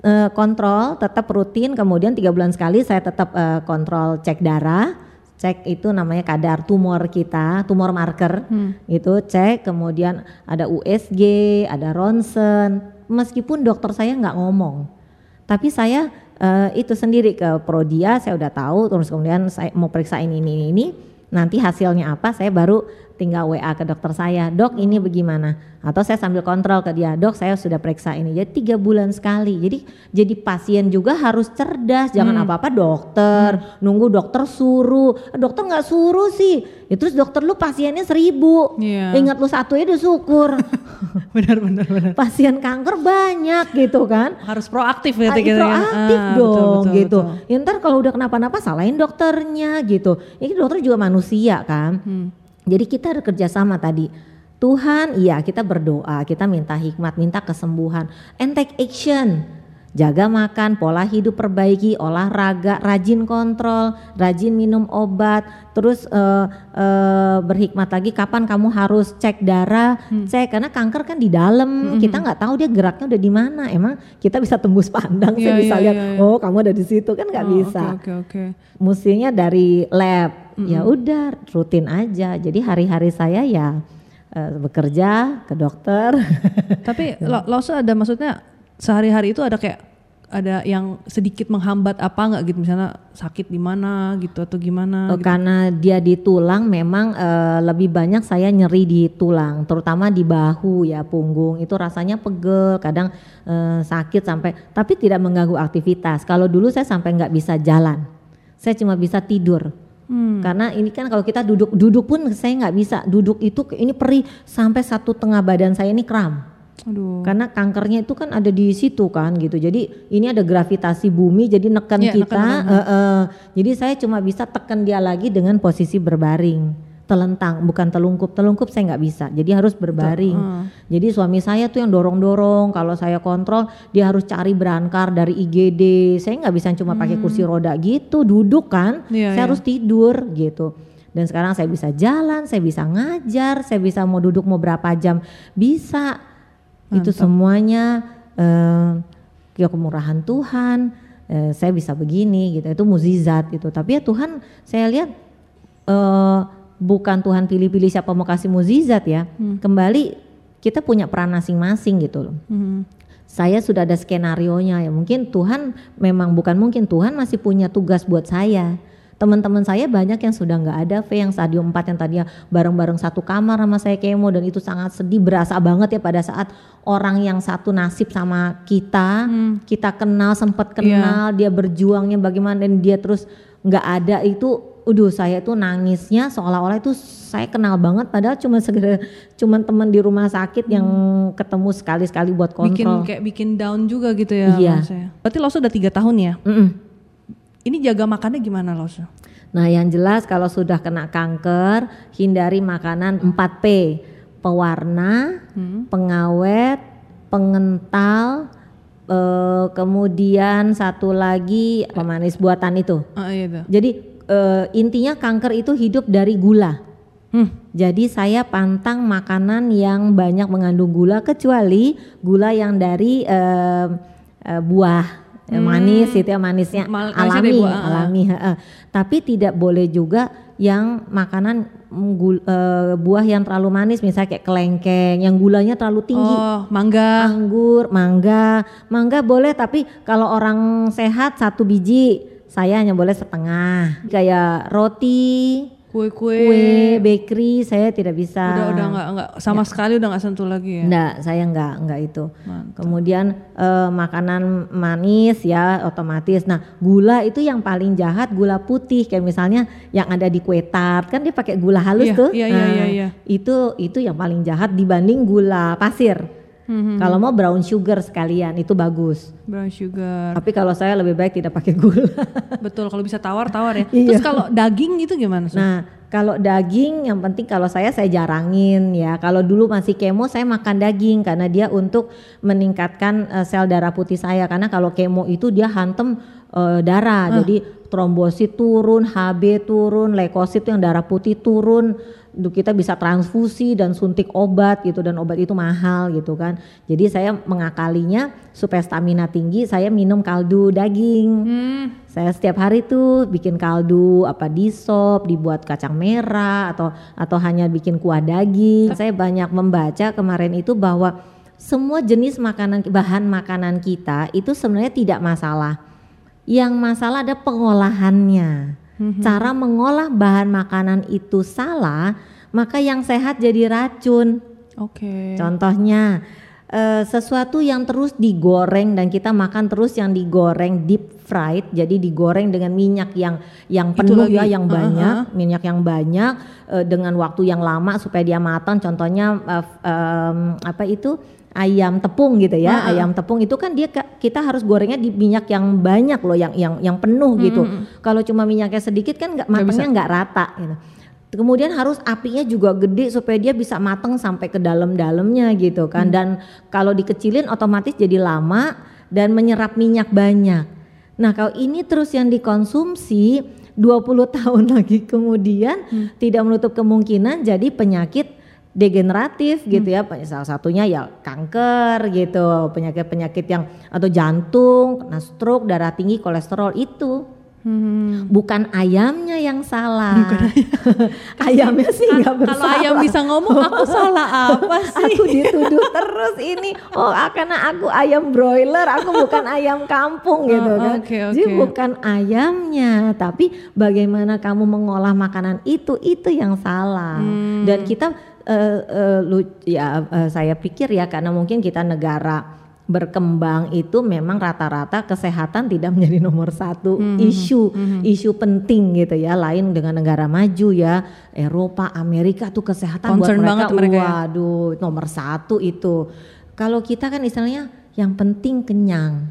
[0.00, 4.96] Eh, kontrol tetap rutin kemudian tiga bulan sekali saya tetap eh, kontrol cek darah
[5.36, 8.48] cek itu namanya kadar tumor kita tumor marker
[8.88, 11.20] itu cek kemudian ada USG
[11.68, 12.80] ada ronsen
[13.12, 14.88] meskipun dokter saya nggak ngomong.
[15.44, 16.08] Tapi saya
[16.40, 20.72] eh, itu sendiri ke Prodia saya udah tahu terus kemudian saya mau periksa ini ini
[20.72, 20.86] ini
[21.28, 22.88] nanti hasilnya apa saya baru
[23.20, 27.32] tinggal WA ke dokter saya dok ini bagaimana atau saya sambil kontrol ke dia dok
[27.32, 29.78] saya sudah periksa ini jadi tiga bulan sekali jadi
[30.10, 32.44] jadi pasien juga harus cerdas jangan Hmm.
[32.46, 38.02] apa apa dokter nunggu dokter suruh dokter nggak suruh sih ya, terus dokter lu pasiennya
[38.02, 39.12] seribu Iya.
[39.14, 40.50] ingat lu satu ya udah syukur
[41.34, 42.12] benar benar benar.
[42.14, 45.60] pasien kanker banyak gitu kan Harus proaktif gitu gitu ya.
[45.60, 47.18] proaktif Ah, dong betul, betul, gitu.
[47.20, 47.46] betul.
[47.46, 50.12] Ya, ntar kalau udah kenapa-napa salahin dokternya gitu.
[50.36, 52.00] Ini dokter juga manusia kan.
[52.00, 52.26] Hmm.
[52.70, 54.06] Jadi kita ada kerjasama tadi.
[54.60, 58.06] Tuhan, iya kita berdoa, kita minta hikmat, minta kesembuhan,
[58.38, 59.42] and take action.
[59.90, 65.42] Jaga makan, pola hidup perbaiki, olahraga, rajin kontrol, rajin minum obat,
[65.74, 66.46] terus eh,
[66.78, 70.30] eh, berhikmat lagi kapan kamu harus cek darah, Hmm.
[70.30, 73.62] cek karena kanker kan di dalam, kita nggak tahu dia geraknya udah di mana.
[73.66, 76.22] Emang kita bisa tembus pandang, Iya, saya bisa iya, lihat, iya, iya.
[76.22, 78.44] oh kamu ada di situ kan nggak Oh, bisa oke oke.
[78.78, 83.80] mestinya dari lab ya udah rutin aja jadi hari-hari saya ya
[84.30, 86.14] eh, bekerja ke dokter
[86.84, 88.44] Tapi lo, lo ada maksudnya
[88.80, 89.86] sehari-hari itu ada kayak
[90.30, 95.18] ada yang sedikit menghambat apa nggak gitu misalnya sakit di mana gitu atau gimana Oh,
[95.18, 95.26] gitu.
[95.26, 100.86] karena dia di tulang memang eh, lebih banyak saya nyeri di tulang terutama di bahu
[100.86, 103.10] ya punggung itu rasanya pegel kadang
[103.42, 108.06] eh, sakit sampai tapi tidak mengganggu aktivitas kalau dulu saya sampai nggak bisa jalan
[108.54, 109.74] saya cuma bisa tidur
[110.10, 110.42] Hmm.
[110.42, 114.26] Karena ini kan kalau kita duduk duduk pun saya nggak bisa duduk itu ini perih
[114.42, 116.49] sampai satu tengah badan saya ini kram.
[116.88, 117.20] Aduh.
[117.20, 119.60] Karena kankernya itu kan ada di situ kan gitu.
[119.60, 122.36] Jadi ini ada gravitasi bumi jadi neken Iya, kita.
[122.36, 122.72] neken, neken.
[122.72, 123.20] eh, eh.
[123.60, 126.72] Jadi saya cuma bisa tekan dia lagi dengan posisi berbaring,
[127.04, 128.32] telentang bukan telungkup.
[128.32, 129.26] Telungkup saya nggak bisa.
[129.28, 130.38] Jadi harus berbaring.
[130.38, 130.62] Heeh.
[130.96, 132.72] Jadi suami saya tuh yang dorong-dorong.
[132.72, 136.16] Kalau saya kontrol dia harus cari berangkar dari IGD.
[136.22, 139.04] Saya nggak bisa cuma pakai kursi roda gitu, duduk kan.
[139.10, 139.14] Hmm.
[139.14, 139.46] Iya, saya iya.
[139.50, 140.78] harus tidur gitu.
[141.10, 145.18] Dan sekarang saya bisa jalan, saya bisa ngajar, saya bisa mau duduk mau berapa jam
[145.58, 146.29] bisa.
[146.90, 148.02] Itu semuanya
[148.34, 148.90] eh
[149.56, 150.92] ya kemurahan Tuhan.
[151.30, 152.66] Eh, saya bisa begini gitu.
[152.66, 153.70] Itu mukjizat gitu.
[153.70, 155.10] Tapi ya Tuhan saya lihat
[155.86, 156.40] eh
[156.80, 159.30] bukan Tuhan pilih-pilih siapa mau kasih mukjizat ya.
[159.38, 160.30] Kembali
[160.60, 162.84] kita punya peran masing-masing gitu loh Hmm.
[163.24, 168.04] saya sudah ada skenario nya ya mungkin Tuhan memang bukan mungkin Tuhan masih punya tugas
[168.04, 168.76] buat saya
[169.20, 173.20] teman-teman saya banyak yang sudah nggak ada V yang stadium 4 yang tadinya bareng-bareng satu
[173.20, 176.48] kamar sama saya kemo dan itu sangat sedih berasa banget ya pada saat
[176.88, 179.28] orang yang satu nasib sama kita
[179.68, 183.28] kita kenal sempat kenal dia berjuangnya bagaimana dan dia terus
[183.60, 188.96] nggak ada itu Uduh saya itu nangisnya seolah-olah itu saya kenal banget padahal cuma segera
[189.36, 190.82] cuma teman di rumah sakit yang
[191.36, 193.04] ketemu sekali-sekali buat Bikin kontrol.
[193.04, 194.80] kayak bikin down juga gitu ya Iya.
[195.20, 196.34] Berarti lo sudah tiga tahun ya?
[196.42, 196.89] Mm-mm.
[197.60, 198.88] Ini jaga makannya gimana lo?
[199.52, 203.64] Nah yang jelas kalau sudah kena kanker hindari makanan 4P
[204.40, 205.44] pewarna,
[205.92, 206.80] pengawet,
[207.28, 208.48] pengental,
[209.04, 213.04] eh, kemudian satu lagi pemanis buatan itu.
[213.12, 213.68] Ah iya.
[213.68, 213.90] Jadi
[214.24, 216.80] eh, intinya kanker itu hidup dari gula.
[217.30, 217.46] Hmm.
[217.70, 221.94] Jadi saya pantang makanan yang banyak mengandung gula kecuali
[222.24, 223.86] gula yang dari eh,
[224.48, 227.86] eh, buah eh, manis itu ya manisnya Mal- alami buah, ah.
[227.86, 228.54] alami heeh.
[228.88, 231.66] tapi tidak boleh juga yang makanan
[232.14, 237.26] gul- eh, buah yang terlalu manis misalnya kayak kelengkeng yang gulanya terlalu tinggi Oh mangga.
[237.26, 238.62] anggur, mangga.
[238.86, 240.58] Mangga boleh tapi kalau orang
[240.90, 244.06] sehat satu biji, saya hanya boleh setengah.
[244.06, 246.38] Kayak roti, Kue-kue.
[246.46, 246.66] kue,
[247.02, 248.38] bakery saya tidak bisa.
[248.38, 250.84] Udah udah nggak nggak sama sekali udah nggak sentuh lagi ya.
[250.86, 252.24] Enggak, saya enggak, enggak itu.
[252.46, 252.74] Mantap.
[252.78, 253.24] Kemudian
[253.58, 256.46] eh, makanan manis ya otomatis.
[256.46, 261.10] Nah, gula itu yang paling jahat gula putih kayak misalnya yang ada di kue tart
[261.10, 262.30] kan dia pakai gula halus Iya, tuh.
[262.30, 263.08] iya, iya, Nah, iya, iya.
[263.26, 266.39] Itu itu yang paling jahat dibanding gula pasir.
[266.70, 267.02] Mhm.
[267.02, 269.34] Kalau mau brown sugar sekalian itu bagus.
[269.42, 270.38] Brown sugar.
[270.38, 272.06] Tapi kalau saya lebih baik tidak pakai gula.
[272.64, 273.86] Betul kalau bisa tawar tawar ya.
[273.90, 274.06] Iya.
[274.14, 275.50] Terus kalau daging gitu gimana?
[275.50, 275.58] Su?
[275.58, 279.18] Nah, kalau daging yang penting kalau saya saya jarangin ya.
[279.18, 284.14] Kalau dulu masih kemo saya makan daging karena dia untuk meningkatkan eh, sel darah putih
[284.14, 286.22] saya karena kalau kemo itu dia hantem
[286.54, 287.34] eh, darah.
[287.42, 291.98] Jadi trombosit turun, HB turun, leukosit yang darah putih turun.
[292.30, 296.62] Kita bisa transfusi dan suntik obat gitu dan obat itu mahal gitu kan.
[296.86, 301.30] Jadi saya mengakalinya supaya stamina tinggi saya minum kaldu daging.
[301.42, 301.84] Hmm.
[302.06, 307.66] Saya setiap hari tuh bikin kaldu apa di sop, dibuat kacang merah atau atau hanya
[307.66, 308.94] bikin kuah daging.
[308.94, 311.22] Saya banyak membaca kemarin itu bahwa
[311.60, 315.76] semua jenis makanan bahan makanan kita itu sebenarnya tidak masalah.
[316.48, 318.80] Yang masalah ada pengolahannya.
[319.24, 322.20] Cara mengolah bahan makanan itu salah,
[322.52, 324.44] maka yang sehat jadi racun.
[324.76, 325.40] Oke.
[325.40, 326.20] Contohnya
[326.68, 332.52] eh, sesuatu yang terus digoreng dan kita makan terus yang digoreng deep fried, jadi digoreng
[332.52, 333.40] dengan minyak yang
[333.72, 334.76] yang penuh ya, yang Uh-uh.
[334.76, 336.32] banyak, minyak yang banyak
[336.68, 338.82] eh, dengan waktu yang lama supaya dia matang.
[338.84, 341.16] Contohnya f- em, apa itu
[341.50, 342.90] ayam tepung gitu ya, Uh-uh.
[342.94, 346.74] ayam tepung itu kan dia kita harus gorengnya di minyak yang banyak loh, yang yang
[346.78, 347.62] yang penuh gitu.
[348.00, 350.76] Kalau cuma minyaknya sedikit kan nggak matangnya nggak rata gitu.
[351.30, 356.10] Kemudian harus apinya juga gede supaya dia bisa matang sampai ke dalam-dalamnya gitu kan.
[356.10, 356.42] Dan
[356.74, 358.74] kalau dikecilin otomatis jadi lama
[359.14, 360.66] dan menyerap minyak banyak.
[361.20, 363.46] Nah, kalau ini terus yang dikonsumsi
[363.78, 365.86] 20 tahun lagi kemudian
[366.18, 368.39] tidak menutup kemungkinan jadi penyakit
[368.72, 370.02] degeneratif gitu ya.
[370.22, 377.26] Salah satunya ya kanker gitu, penyakit-penyakit yang atau jantung, kena stroke, darah tinggi, kolesterol itu
[377.60, 378.24] Hmm.
[378.32, 380.16] bukan ayamnya yang salah.
[381.44, 382.56] ayamnya sih nggak bersalah.
[382.56, 385.12] Kalau ayam bisa ngomong aku salah apa sih?
[385.12, 386.72] Aku dituduh terus ini.
[386.96, 391.04] Oh, karena aku ayam broiler, aku bukan ayam kampung gitu Oh, kan.
[391.04, 391.56] oke, Jadi oke.
[391.60, 397.20] bukan ayamnya, tapi bagaimana kamu mengolah makanan itu itu yang salah.
[397.20, 397.68] Hmm.
[397.68, 403.70] Dan kita eh, eh, lu- ya eh, saya pikir ya karena mungkin kita negara berkembang
[403.70, 407.70] itu memang rata-rata kesehatan tidak menjadi nomor satu Hmm, isu
[408.02, 413.46] isu penting gitu ya lain dengan negara maju ya Eropa Amerika tuh kesehatan Concern buat
[413.46, 414.02] mereka, banget mereka ya.
[414.26, 416.10] waduh nomor satu itu
[416.52, 419.30] kalau kita kan istilahnya yang penting kenyang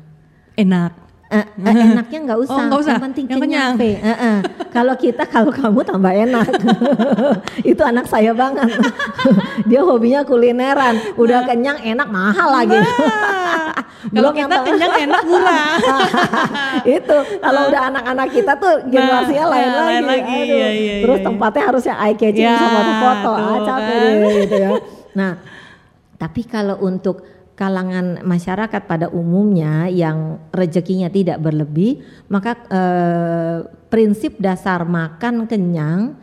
[0.55, 1.08] Enak.
[1.29, 2.89] Eh, eh, enaknya nggak usah, Oh, usah.
[2.91, 3.71] yang penting Yang kenyang.
[3.77, 3.77] kenyang.
[3.77, 3.91] Fe.
[4.01, 4.37] Eh, eh.
[4.67, 6.47] Kalau kita, kalau kamu tambah enak,
[7.71, 8.65] itu anak saya banget.
[9.69, 12.73] Dia hobinya kulineran, udah kenyang enak mahal lagi.
[13.99, 14.67] Kalau Belum yang kita tengah.
[14.71, 15.75] kenyang enak murah.
[16.87, 19.85] itu kalau udah anak-anak kita tuh generasinya Nah, lain ya, lagi.
[19.85, 20.23] lain lagi.
[20.23, 20.47] Aduh.
[20.49, 23.91] Iya, iya, Terus iya, tempatnya harus yang eye catching Ya, sama foto, ah tuh capek
[23.91, 24.13] kan.
[24.39, 24.69] gitu ya.
[25.11, 25.31] Nah,
[26.15, 27.15] tapi kalau untuk
[27.59, 31.99] kalangan masyarakat pada umumnya yang rezekinya tidak berlebih,
[32.31, 33.57] maka eh,
[33.91, 36.15] prinsip dasar makan kenyang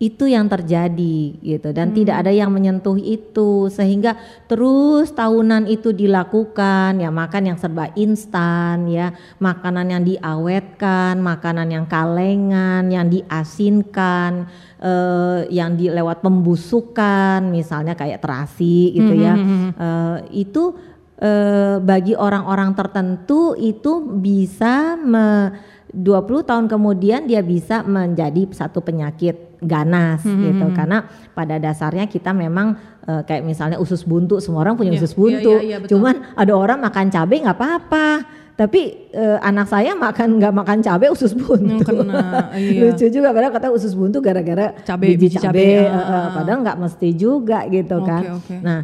[0.00, 1.76] itu yang terjadi gitu.
[1.76, 3.68] Dan tidak ada yang menyentuh itu.
[3.68, 4.16] Sehingga
[4.48, 6.96] terus tahunan itu dilakukan.
[6.96, 9.12] Ya makan yang serba instan ya.
[9.36, 14.48] Makanan yang diawetkan makanan yang kalengan yang diasinkan
[14.80, 19.36] eh, yang di lewat pembusukan misalnya kayak terasi gitu ya.
[19.76, 20.80] Eh, itu
[21.20, 25.52] eh, bagi orang-orang tertentu itu bisa me,
[25.92, 32.32] 20 tahun kemudian dia bisa menjadi satu penyakit ganas Hmm, gitu karena pada dasarnya kita
[32.32, 35.76] memang eh, kayak misalnya usus buntu semua orang punya Iya, usus iya, buntu iya, iya,
[35.78, 36.00] betul.
[36.00, 38.06] cuman ada orang makan cabai nggak apa-apa
[38.56, 42.80] tapi eh, anak saya makan nggak makan cabai usus buntu kena, iya.
[42.92, 46.28] lucu juga padahal kata usus buntu gara-gara Cabai, biji, biji cabai, cabai, eh, eh, ah.
[46.36, 48.54] padahal nggak mesti juga gitu Oke, kan oke.
[48.60, 48.80] nah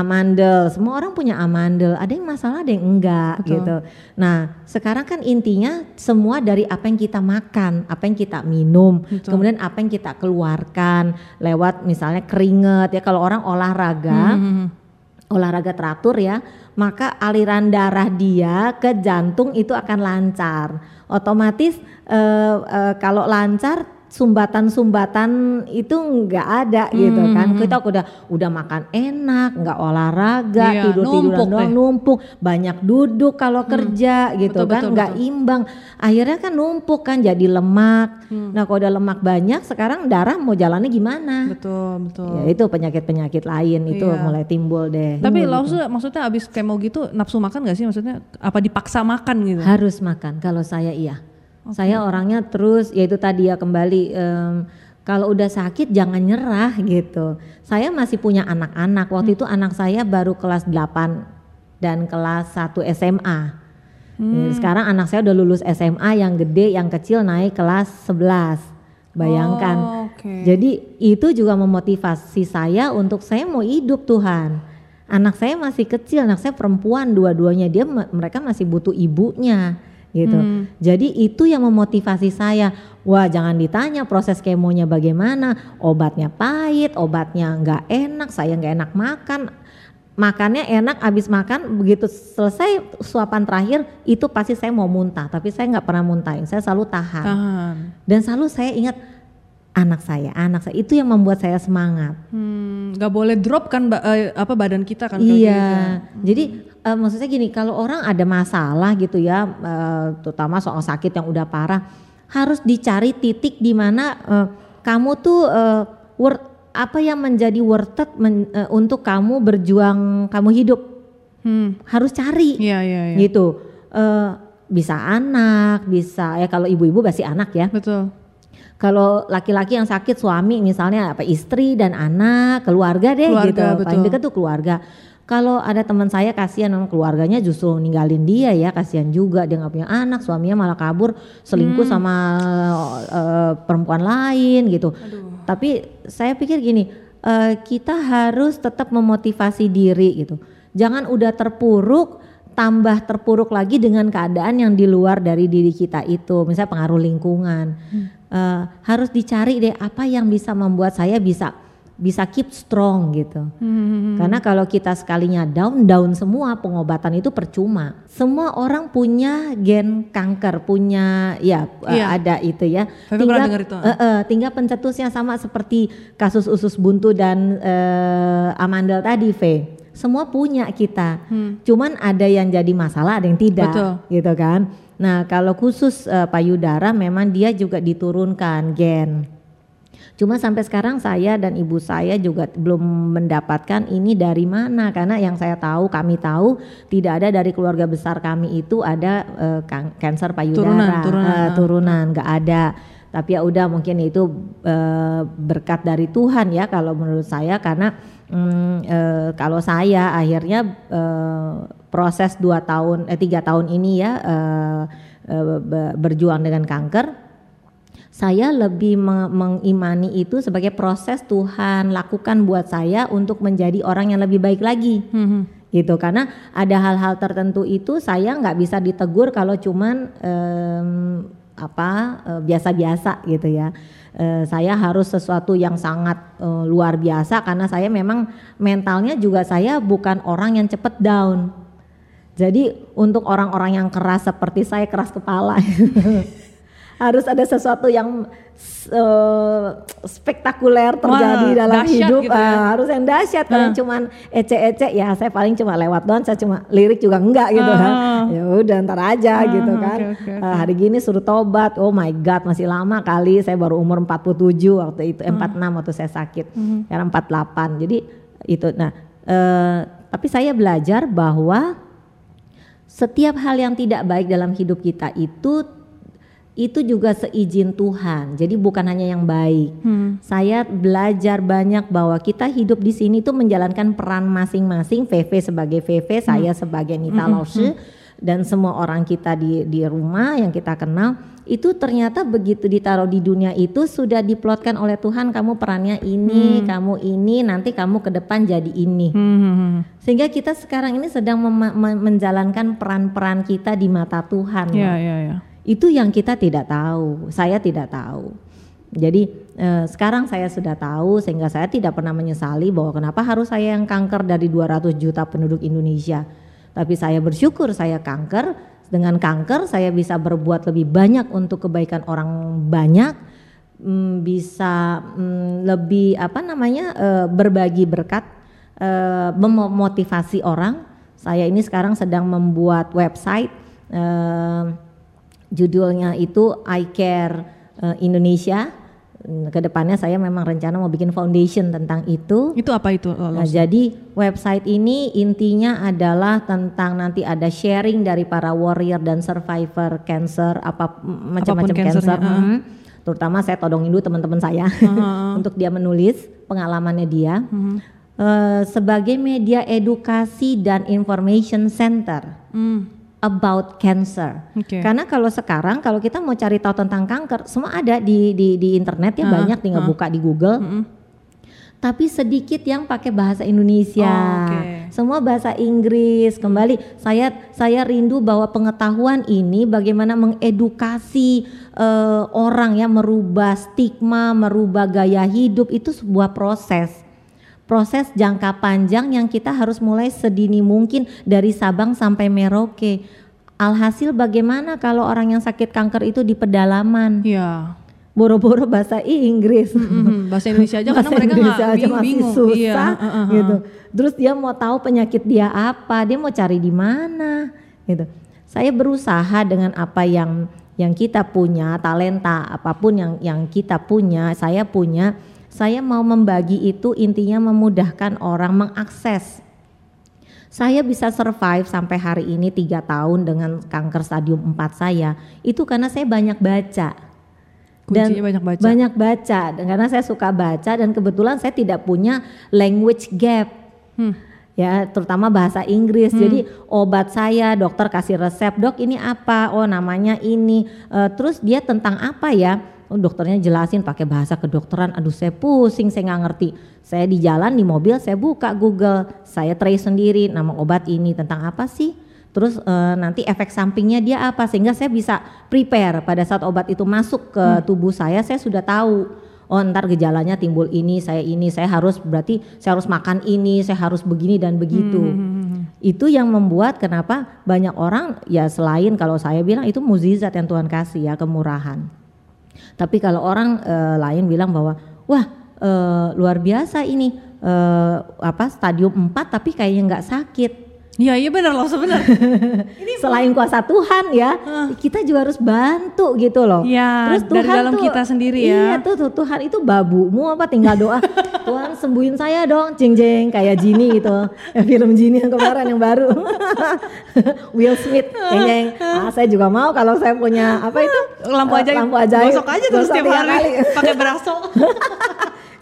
[0.00, 3.50] amandel semua orang punya amandel ada yang masalah ada yang enggak Betul.
[3.52, 3.76] gitu
[4.14, 9.34] nah sekarang kan intinya semua dari apa yang kita makan apa yang kita minum Betul.
[9.34, 14.70] kemudian apa yang kita keluarkan lewat misalnya keringet ya kalau orang olahraga Hmm.
[15.28, 16.40] olahraga teratur ya,
[16.72, 20.68] maka aliran darah dia ke jantung itu akan lancar.
[21.04, 21.76] Otomatis
[22.08, 25.30] eh, eh, kalau lancar sumbatan-sumbatan
[25.68, 27.54] itu nggak ada gitu kan.
[27.54, 31.70] Kita udah udah makan enak, nggak olahraga, Iya, tidur tiduran numpuk doang deh.
[31.70, 35.62] numpuk, banyak duduk kalau kerja gitu Betul, kan, nggak imbang.
[35.96, 38.28] Akhirnya kan numpuk kan jadi lemak.
[38.28, 38.50] Hmm.
[38.52, 41.48] Nah kalau udah lemak banyak, sekarang darah mau jalannya gimana?
[41.48, 42.32] Betul, betul.
[42.34, 44.20] Ya itu penyakit-penyakit lain itu Iya.
[44.20, 45.18] mulai timbul deh.
[45.18, 47.84] Tapi Hmm, maksudnya, maksudnya abis kemo gitu nafsu makan gak sih?
[47.84, 49.60] Maksudnya apa dipaksa makan gitu?
[49.60, 50.38] Harus makan.
[50.38, 51.20] Kalau saya iya.
[51.72, 54.54] Saya orangnya terus yaitu tadi ya kembali em,
[55.04, 57.40] kalau udah sakit jangan nyerah gitu.
[57.64, 59.08] Saya masih punya anak-anak.
[59.08, 63.38] Waktu itu anak saya baru kelas 8 dan kelas 1 SMA.
[64.18, 68.60] Ya, Sekarang anak saya udah lulus SMA yang gede, yang kecil naik kelas 11.
[69.16, 69.76] Bayangkan.
[69.78, 70.44] Oh, oke.
[70.44, 74.60] Jadi itu juga memotivasi saya untuk saya mau hidup Tuhan.
[75.08, 79.80] Anak saya masih kecil, anak saya perempuan dua-duanya dia mereka masih butuh ibunya
[80.16, 80.38] gitu.
[80.38, 80.70] Hmm.
[80.80, 82.72] Jadi itu yang memotivasi saya.
[83.08, 89.40] Wah jangan ditanya proses kemonya bagaimana, obatnya pahit, obatnya nggak enak, saya nggak enak makan,
[90.18, 95.70] makannya enak abis makan begitu selesai suapan terakhir itu pasti saya mau muntah tapi saya
[95.78, 97.24] nggak pernah muntahin saya selalu tahan.
[97.24, 97.76] Tahan.
[98.02, 98.98] dan selalu saya ingat
[99.78, 104.02] anak saya anak saya itu yang membuat saya semangat Hmm, nggak boleh drop kan ba-
[104.04, 106.26] eh, apa badan kita kan iya gitu.
[106.26, 106.44] jadi
[106.82, 111.46] eh, maksudnya gini kalau orang ada masalah gitu ya eh, terutama soal sakit yang udah
[111.46, 111.86] parah
[112.28, 114.46] harus dicari titik di mana eh,
[114.80, 115.82] kamu tuh eh,
[116.16, 119.98] wor- apa yang menjadi worth it men- eh, untuk kamu berjuang
[120.28, 120.80] kamu hidup
[121.38, 121.78] Hmm.
[121.86, 123.18] harus cari Iya iya iya.
[123.20, 124.30] gitu Eh,
[124.68, 128.12] bisa anak bisa ya kalau ibu-ibu pasti anak ya Betul.
[128.78, 133.62] Kalau laki-laki yang sakit suami misalnya apa istri dan anak keluarga deh Keluarga, gitu.
[133.82, 134.06] Paling betul.
[134.06, 134.74] dekat tuh keluarga.
[135.28, 139.44] Kalau ada teman saya kasihan memang keluarganya justru ninggalin dia ya kasihan juga.
[139.44, 141.12] Dia nggak punya anak suaminya malah kabur
[141.44, 141.92] selingkuh Hmm.
[141.92, 142.14] sama
[143.10, 144.94] eh, perempuan lain gitu.
[145.44, 146.88] Tapi saya pikir gini
[147.20, 150.38] eh, kita harus tetap memotivasi diri gitu.
[150.72, 152.22] Jangan udah terpuruk
[152.54, 156.46] tambah terpuruk lagi dengan keadaan yang di luar dari diri kita itu.
[156.46, 157.66] Misalnya pengaruh lingkungan
[158.28, 161.56] Eh, harus dicari deh apa yang bisa membuat saya bisa
[161.96, 163.48] bisa keep strong gitu.
[163.58, 164.14] Hmm.
[164.20, 168.04] karena kalau kita sekalinya down down semua pengobatan itu percuma.
[168.04, 172.04] Semua orang punya gen kanker punya ya eh, Iya.
[172.20, 172.84] ada itu ya.
[173.08, 175.88] Pernah dengar itu, eh, eh, tinggal pencetusnya sama seperti
[176.20, 179.42] kasus usus buntu dan eh, amandel tadi V.
[179.96, 181.26] Semua punya kita.
[181.64, 183.92] Cuman ada yang jadi masalah ada yang tidak Betul.
[184.12, 184.60] gitu kan
[184.98, 189.38] nah kalau khusus eh, payudara memang dia juga diturunkan gen
[190.18, 195.38] Cuma sampai sekarang saya dan ibu saya juga belum mendapatkan ini dari mana karena yang
[195.38, 196.58] saya tahu kami tahu
[196.90, 199.22] tidak ada dari keluarga besar kami itu ada
[199.70, 201.50] kan- kanker payudara Turunan, turunan, ah.
[201.54, 202.64] turunan nggak ada.
[203.08, 204.26] Tapi ya udah mungkin itu
[204.66, 207.94] eh, berkat dari Tuhan ya kalau menurut saya karena
[208.26, 214.82] mm, eh, kalau saya akhirnya eh, proses dua tahun eh tiga tahun ini ya eh,
[215.32, 217.28] eh, be- berjuang dengan kanker
[218.18, 224.20] saya lebih me- mengimani itu sebagai proses Tuhan lakukan buat saya untuk menjadi orang yang
[224.24, 225.04] lebih baik lagi.
[225.14, 225.46] Hmm.
[225.68, 231.28] gitu karena ada hal-hal tertentu itu saya nggak bisa ditegur kalau cuman em,
[231.60, 231.90] apa
[232.24, 233.76] eh, biasa-biasa gitu ya.
[234.16, 239.76] Eh, saya harus sesuatu yang sangat eh, luar biasa karena saya memang mentalnya juga saya
[239.76, 241.52] bukan orang yang cepet down
[242.38, 245.58] jadi untuk orang-orang yang keras seperti saya keras kepala.
[246.98, 248.26] Harus ada sesuatu yang
[248.90, 249.66] eh,
[250.02, 252.22] spektakuler terjadi Wah, dalam hidup.
[252.26, 252.50] gitu ya.
[252.50, 253.46] Ah, harus yang dahsyat.
[253.46, 253.74] Kalau Ah.
[253.74, 257.92] cuman ece-ece ya saya paling cuma lewat doang saya cuma lirik juga enggak gitu kan.
[257.92, 258.22] Ah.
[258.26, 259.98] ya udah ntar aja Ah, gitu kan.
[260.10, 260.32] oke, oke.
[260.42, 261.78] Ah, hari gini suruh tobat.
[261.78, 263.38] Oh my god masih lama kali.
[263.42, 266.46] Saya baru umur 47 waktu itu eh, 46 waktu saya sakit.
[266.86, 267.96] Sekarang 48 jadi
[268.42, 268.90] itu nah
[269.22, 269.78] eh,
[270.10, 271.78] tapi saya belajar bahwa
[272.88, 275.62] setiap hal yang tidak baik dalam hidup kita itu
[276.58, 278.34] itu juga seizin Tuhan.
[278.34, 279.78] Jadi bukan hanya yang baik.
[279.78, 280.18] Hmm.
[280.18, 285.06] Saya belajar banyak bahwa kita hidup di sini tuh menjalankan peran masing-masing.
[285.06, 287.78] VV sebagai VV, saya sebagai Nita Lausche,
[288.18, 291.14] dan semua orang kita di di rumah yang kita kenal
[291.48, 297.00] itu ternyata begitu ditaruh di dunia itu sudah diplotkan oleh Tuhan kamu perannya ini, kamu
[297.00, 299.16] ini, nanti kamu ke depan jadi ini.
[299.16, 299.80] Hmm.
[299.96, 304.76] Sehingga kita sekarang ini sedang menjalankan peran-peran kita di mata Tuhan.
[304.76, 305.36] Iya iya iya.
[305.64, 308.36] Itu yang kita tidak tahu, saya tidak tahu.
[308.92, 313.72] Jadi eh, sekarang saya sudah tahu sehingga saya tidak pernah menyesali bahwa kenapa harus saya
[313.72, 316.28] yang kanker dari 200 juta penduduk Indonesia.
[316.78, 318.54] Tapi saya bersyukur saya kanker,
[318.86, 323.18] dengan kanker saya bisa berbuat lebih banyak untuk kebaikan orang banyak,
[323.82, 328.22] mm, bisa mm, lebih apa namanya eh, berbagi berkat,
[328.78, 330.86] eh, memotivasi orang.
[331.18, 333.50] Saya ini sekarang sedang membuat website.
[333.90, 334.64] eh,
[335.48, 337.40] judulnya itu I Care
[338.04, 338.68] Indonesia.
[339.28, 342.56] Hmm, Ke depannya saya memang rencana mau bikin foundation tentang itu.
[342.56, 343.12] Itu apa itu?
[343.12, 350.00] Nah, jadi website ini intinya adalah tentang nanti ada sharing dari para warrior dan survivor
[350.02, 352.16] cancer apa macam-macam cancer.
[352.16, 352.40] ah.
[352.40, 352.56] Mhm.
[353.04, 354.64] Terutama saya todongin dulu teman-teman saya
[355.38, 356.16] untuk dia menulis
[356.48, 357.44] pengalamannya dia.
[358.18, 362.97] Eh, sebagai media edukasi dan information center Hmm.
[363.18, 364.46] About cancer.
[364.54, 364.78] Oke.
[364.78, 368.78] Karena kalau sekarang kalau kita mau cari tahu tentang kanker, semua ada di di di
[368.78, 369.88] internet ya Ah, banyak tinggal ah.
[369.88, 370.58] buka di Google.
[370.62, 370.84] Mm-mm.
[371.78, 374.10] tapi sedikit yang pakai bahasa Indonesia.
[374.10, 374.90] Oh, oke.
[374.90, 376.34] Semua bahasa Inggris.
[376.34, 381.46] Kembali saya saya rindu bahwa pengetahuan ini bagaimana mengedukasi
[381.78, 387.07] eh, orang ya merubah stigma, merubah gaya hidup itu sebuah proses.
[387.68, 393.04] Proses jangka panjang yang kita harus mulai sedini mungkin dari Sabang sampai Merauke.
[393.60, 397.20] Alhasil bagaimana kalau orang yang sakit kanker itu di pedalaman?
[397.20, 397.76] Iya.
[398.18, 399.70] boro-boro bahasa Inggris.
[399.78, 402.34] Mm-mm, bahasa Indonesia aja karena Bahasa mereka Indonesia nggak aja bing- masih bingung.
[402.34, 403.26] susah Iya, uh-uh.
[403.30, 403.56] gitu.
[403.94, 407.54] Terus dia mau tahu penyakit dia apa, dia mau cari di mana
[407.86, 408.10] gitu.
[408.42, 414.34] Saya berusaha dengan apa yang yang kita punya, talenta apa pun yang yang kita punya,
[414.34, 415.14] saya punya,
[415.58, 419.42] saya mau membagi itu intinya memudahkan orang mengakses.
[420.46, 425.18] Saya bisa survive sampai hari ini tiga tahun dengan kanker stadium 4 saya.
[425.42, 426.94] Itu karena saya banyak baca.
[427.90, 428.62] Kuncinya banyak baca.
[428.62, 429.42] banyak baca.
[429.58, 432.22] Dan karena saya suka baca dan kebetulan saya tidak punya
[432.54, 433.50] language gap.
[433.98, 434.14] Hmm.
[434.54, 436.14] ya terutama bahasa Inggris.
[436.14, 439.50] Jadi obat saya dokter kasih resep dok ini apa?
[439.50, 440.70] Oh namanya ini.
[440.70, 444.96] Eh, terus dia tentang apa ya oh, dokternya jelasin pakai bahasa kedokteran.
[444.96, 446.48] Aduh saya pusing saya nggak ngerti.
[446.82, 449.08] Saya di jalan di mobil saya buka Google.
[449.24, 451.92] Saya trace sendiri nama obat ini tentang apa sih?
[452.32, 454.48] Terus eh, nanti efek sampingnya dia apa?
[454.48, 455.20] Sehingga saya bisa
[455.52, 459.28] prepare pada saat obat itu masuk ke tubuh saya saya sudah tahu.
[459.48, 463.80] Oh ntar gejalanya timbul ini saya ini saya harus berarti saya harus makan ini saya
[463.80, 465.08] harus begini dan begitu.
[465.80, 470.68] Itu yang membuat kenapa banyak orang ya selain kalau saya bilang itu mukjizat yang Tuhan
[470.68, 471.97] kasih ya kemurahan
[472.78, 474.78] tapi kalau orang eh, lain bilang bahwa
[475.10, 475.24] wah
[475.58, 477.10] eh, luar biasa ini
[477.42, 480.52] eh, apa stadium 4 tapi kayaknya nggak sakit
[480.98, 482.10] Iya iya benar loh sebenarnya.
[483.02, 484.34] selain kuasa Tuhan ya,
[484.74, 486.66] kita juga harus bantu gitu loh.
[486.66, 488.74] Iya, dari dalam kita sendiri ya.
[488.74, 490.98] Iya tuh, tuh Tuhan itu babumu apa tinggal doa.
[491.48, 494.26] Tuhan sembuhin saya dong, jeng jeng kayak Jini gitu.
[494.50, 496.10] Ya, film Jini yang kemarin yang baru.
[497.56, 498.66] Will Smith, jeng jeng.
[498.82, 501.78] Ah, saya juga mau kalau saya punya apa itu lampu Eh, ajaib.
[501.78, 502.34] lampu ajaib.
[502.34, 503.38] Gosok aja terus tiap hari
[503.70, 504.34] pakai beraso.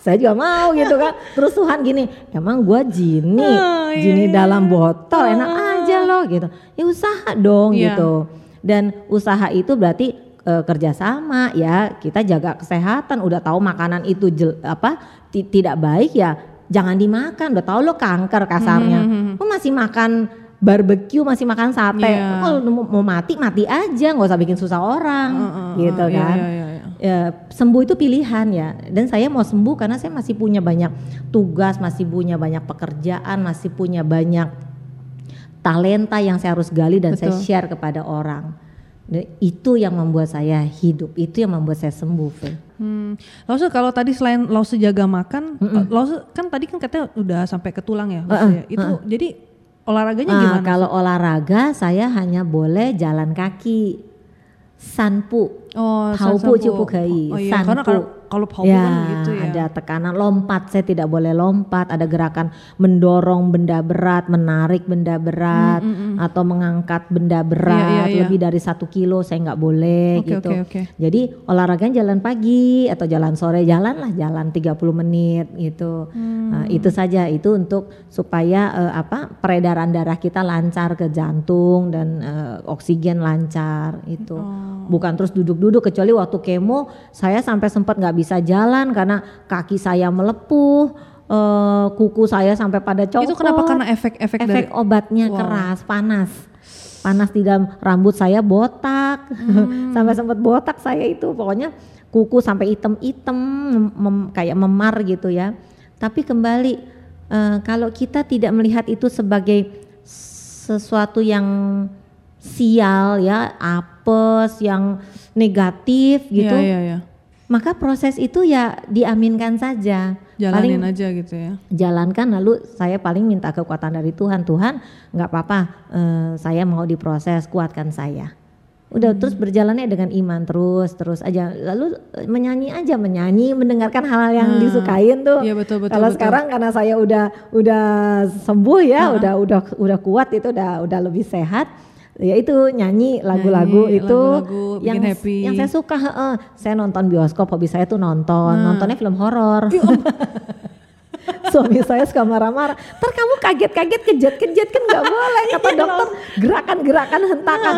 [0.06, 1.12] Saya juga mau gitu kan.
[1.36, 4.34] Terus Tuhan gini, emang gua Jini, Oh, iya, Jini iya.
[4.36, 6.46] dalam botol enak aja loh gitu.
[6.72, 7.92] Ya usaha dong Iya.
[7.92, 8.30] gitu.
[8.62, 11.90] Dan usaha itu berarti eh, kerjasama ya.
[11.92, 13.18] Kita jaga kesehatan.
[13.18, 14.94] Udah tahu makanan itu jel- apa
[15.28, 17.50] ti- tidak baik ya, jangan dimakan.
[17.50, 19.00] Udah tahu lo kanker kasarnya.
[19.34, 22.00] Lo masih makan barbecue masih makan sate.
[22.00, 22.40] Iya.
[22.40, 25.30] Kalau mau mau mati mati aja, nggak usah bikin susah orang,
[25.76, 26.65] gitu Iya, kan iya, iya.
[26.96, 30.90] Ya, sembuh itu pilihan ya dan saya mau sembuh karena saya masih punya banyak
[31.30, 34.48] tugas masih punya banyak pekerjaan masih punya banyak
[35.60, 37.42] talenta yang saya harus gali dan saya Betul.
[37.42, 38.54] share kepada orang
[39.06, 42.58] Dan itu yang membuat saya hidup itu yang membuat saya sembuh Phil.
[42.74, 43.14] Hmm.
[43.46, 47.78] Lause kalau tadi selain Lause jaga makan, Lause kan tadi kan katanya udah sampai ke
[47.78, 48.62] tulang ya, Lause ya.
[48.66, 49.38] Itu jadi
[49.86, 50.66] olahraganya Ah, gimana?
[50.66, 54.02] kalau olahraga saya hanya boleh jalan kaki
[54.74, 56.64] sanpu Oh, Paupu sansapu.
[56.64, 59.44] cupu gai, Oh iya, karena kalau kalau paupu ya, kan gitu ya.
[59.46, 62.48] ada tekanan lompat, saya tidak boleh lompat, ada gerakan
[62.80, 65.84] mendorong benda berat, menarik benda berat,
[66.18, 68.18] atau mengangkat benda berat Hmm, Iya, iya, iya.
[68.24, 70.48] lebih dari satu kilo saya nggak boleh Oke, gitu.
[70.48, 70.80] oke, oke.
[70.96, 76.08] Jadi olahraganya jalan pagi atau jalan sore, jalan lah jalan 30 menit gitu.
[76.10, 76.50] Hmm.
[76.50, 82.08] Nah, itu saja itu untuk supaya eh, apa peredaran darah kita lancar ke jantung dan
[82.18, 84.34] eh, oksigen lancar itu.
[84.34, 84.88] Oh.
[84.88, 90.10] Bukan terus duduk-duduk kecuali waktu kemo saya sampai sempat nggak bisa jalan karena kaki saya
[90.10, 90.94] melepuh,
[91.26, 93.26] eh, kuku saya sampai pada copot.
[93.26, 93.62] Itu kenapa?
[93.66, 95.36] Karena efek-efek dari efek obatnya Wow.
[95.38, 96.30] keras, panas.
[97.00, 99.30] Panas di dalam rambut saya botak.
[99.30, 99.90] Hmm.
[99.94, 101.70] sampai sempat botak saya itu pokoknya
[102.10, 103.38] kuku sampai item-item
[103.94, 105.54] mem- kayak memar gitu ya.
[105.96, 106.74] Tapi kembali
[107.26, 111.46] eh, kalau kita tidak melihat itu sebagai sesuatu yang
[112.38, 115.02] sial ya, apes, yang
[115.36, 116.98] negatif gitu, Iya, iya, iya.
[117.46, 120.16] maka proses itu ya diaminkan saja.
[120.36, 121.52] Jalanin Paling aja gitu ya.
[121.70, 127.48] jalankan lalu saya paling minta kekuatan dari Tuhan Tuhan nggak apa-apa eh, saya mau diproses
[127.48, 128.36] kuatkan saya
[128.86, 129.18] udah Hmm.
[129.18, 134.50] terus berjalannya dengan iman terus terus aja lalu eh, menyanyi aja menyanyi mendengarkan hal-hal yang
[134.52, 134.60] Hmm.
[134.60, 136.16] disukain tuh Iya, betul, betul, kalau betul.
[136.20, 137.84] sekarang karena saya udah udah
[138.28, 141.64] sembuh ya udah udah udah kuat itu udah udah lebih sehat
[142.16, 145.36] ya itu nyanyi lagu-lagu itu lagu-lagu, yang bikin happy.
[145.42, 146.34] yang saya suka heeh.
[146.54, 148.72] saya nonton bioskop hobi saya tuh nonton Nah.
[148.72, 149.68] nontonnya film horor
[151.46, 152.76] suami saya suka marah-marah.
[152.76, 156.08] Ntar kamu kaget-kaget kejat-kejat kan nggak boleh kata Iya, dokter
[156.38, 157.74] gerakan-gerakan hentakan.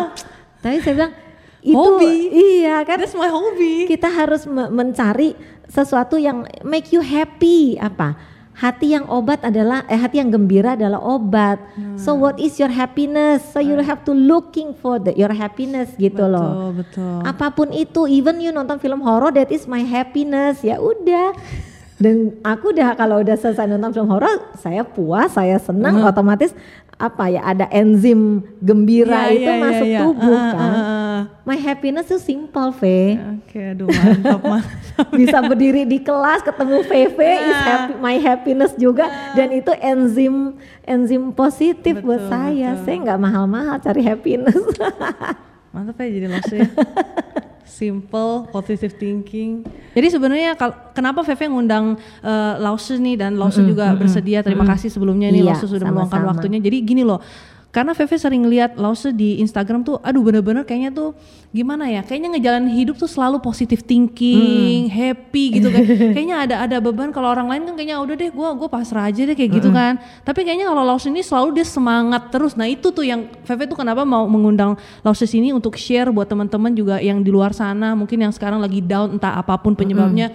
[0.59, 1.13] Tapi saya bilang
[1.59, 2.13] itu Hobi.
[2.31, 3.83] iya kan That's my hobby.
[3.85, 5.35] kita harus me- mencari
[5.65, 8.15] sesuatu yang make you happy apa?
[8.59, 11.63] Hati yang obat adalah eh hati yang gembira adalah obat.
[11.95, 13.39] So what is your happiness?
[13.55, 16.75] So you have to looking for the, your happiness gitu loh.
[16.75, 17.17] Betul, betul.
[17.23, 20.59] Apa pun itu, even you nonton film horor that is my happiness.
[20.59, 21.31] Ya udah.
[21.95, 26.51] Dan aku udah kalau udah selesai nonton film horor, saya puas, saya senang, otomatis
[26.99, 29.99] apa ya ada enzim gembira Iya, itu iya, iya, masuk iya.
[30.03, 30.59] tubuh Ah, kan.
[30.59, 30.98] ah, ah.
[31.41, 33.17] My happiness itu simple, Ve.
[33.39, 35.07] Oke, aduh mantap mantap.
[35.19, 37.63] Bisa berdiri di kelas ketemu VV is Nah.
[37.63, 40.53] happy, my happiness juga dan itu enzim
[40.83, 42.69] enzim positif buat Betul, saya.
[42.73, 42.83] betul.
[42.83, 44.59] Saya nggak mahal-mahal cari happiness.
[45.73, 46.69] Mantap ya jadi Lause ya.
[47.69, 49.63] Simple, positive thinking.
[49.93, 50.57] Jadi sebenarnya
[50.91, 51.95] kenapa Veve ngundang
[52.59, 54.41] Lause nih dan Lause juga bersedia.
[54.41, 56.59] Terima kasih sebelumnya nih Iya, Lause sudah meluangkan waktunya.
[56.59, 57.21] Jadi gini loh.
[57.69, 61.13] Karena Veve sering lihat Lause di Instagram tuh, aduh bener-bener kayaknya tuh
[61.53, 62.01] gimana ya?
[62.01, 65.85] Kayaknya ngejalanin hidup tuh selalu positive thinking, happy gitu kan.
[66.17, 69.21] kayaknya ada ada beban kalau orang lain kan kayaknya udah deh, gua gua pasrah aja
[69.21, 70.01] deh kayak gitu kan.
[70.25, 72.57] Tapi kayaknya kalau Lause ini selalu dia semangat terus.
[72.57, 74.73] Nah itu tuh yang Veve tuh kenapa mau mengundang
[75.05, 78.81] Lause sini untuk share buat teman-teman juga yang di luar sana, mungkin yang sekarang lagi
[78.81, 80.33] down entah apa pun penyebabnya.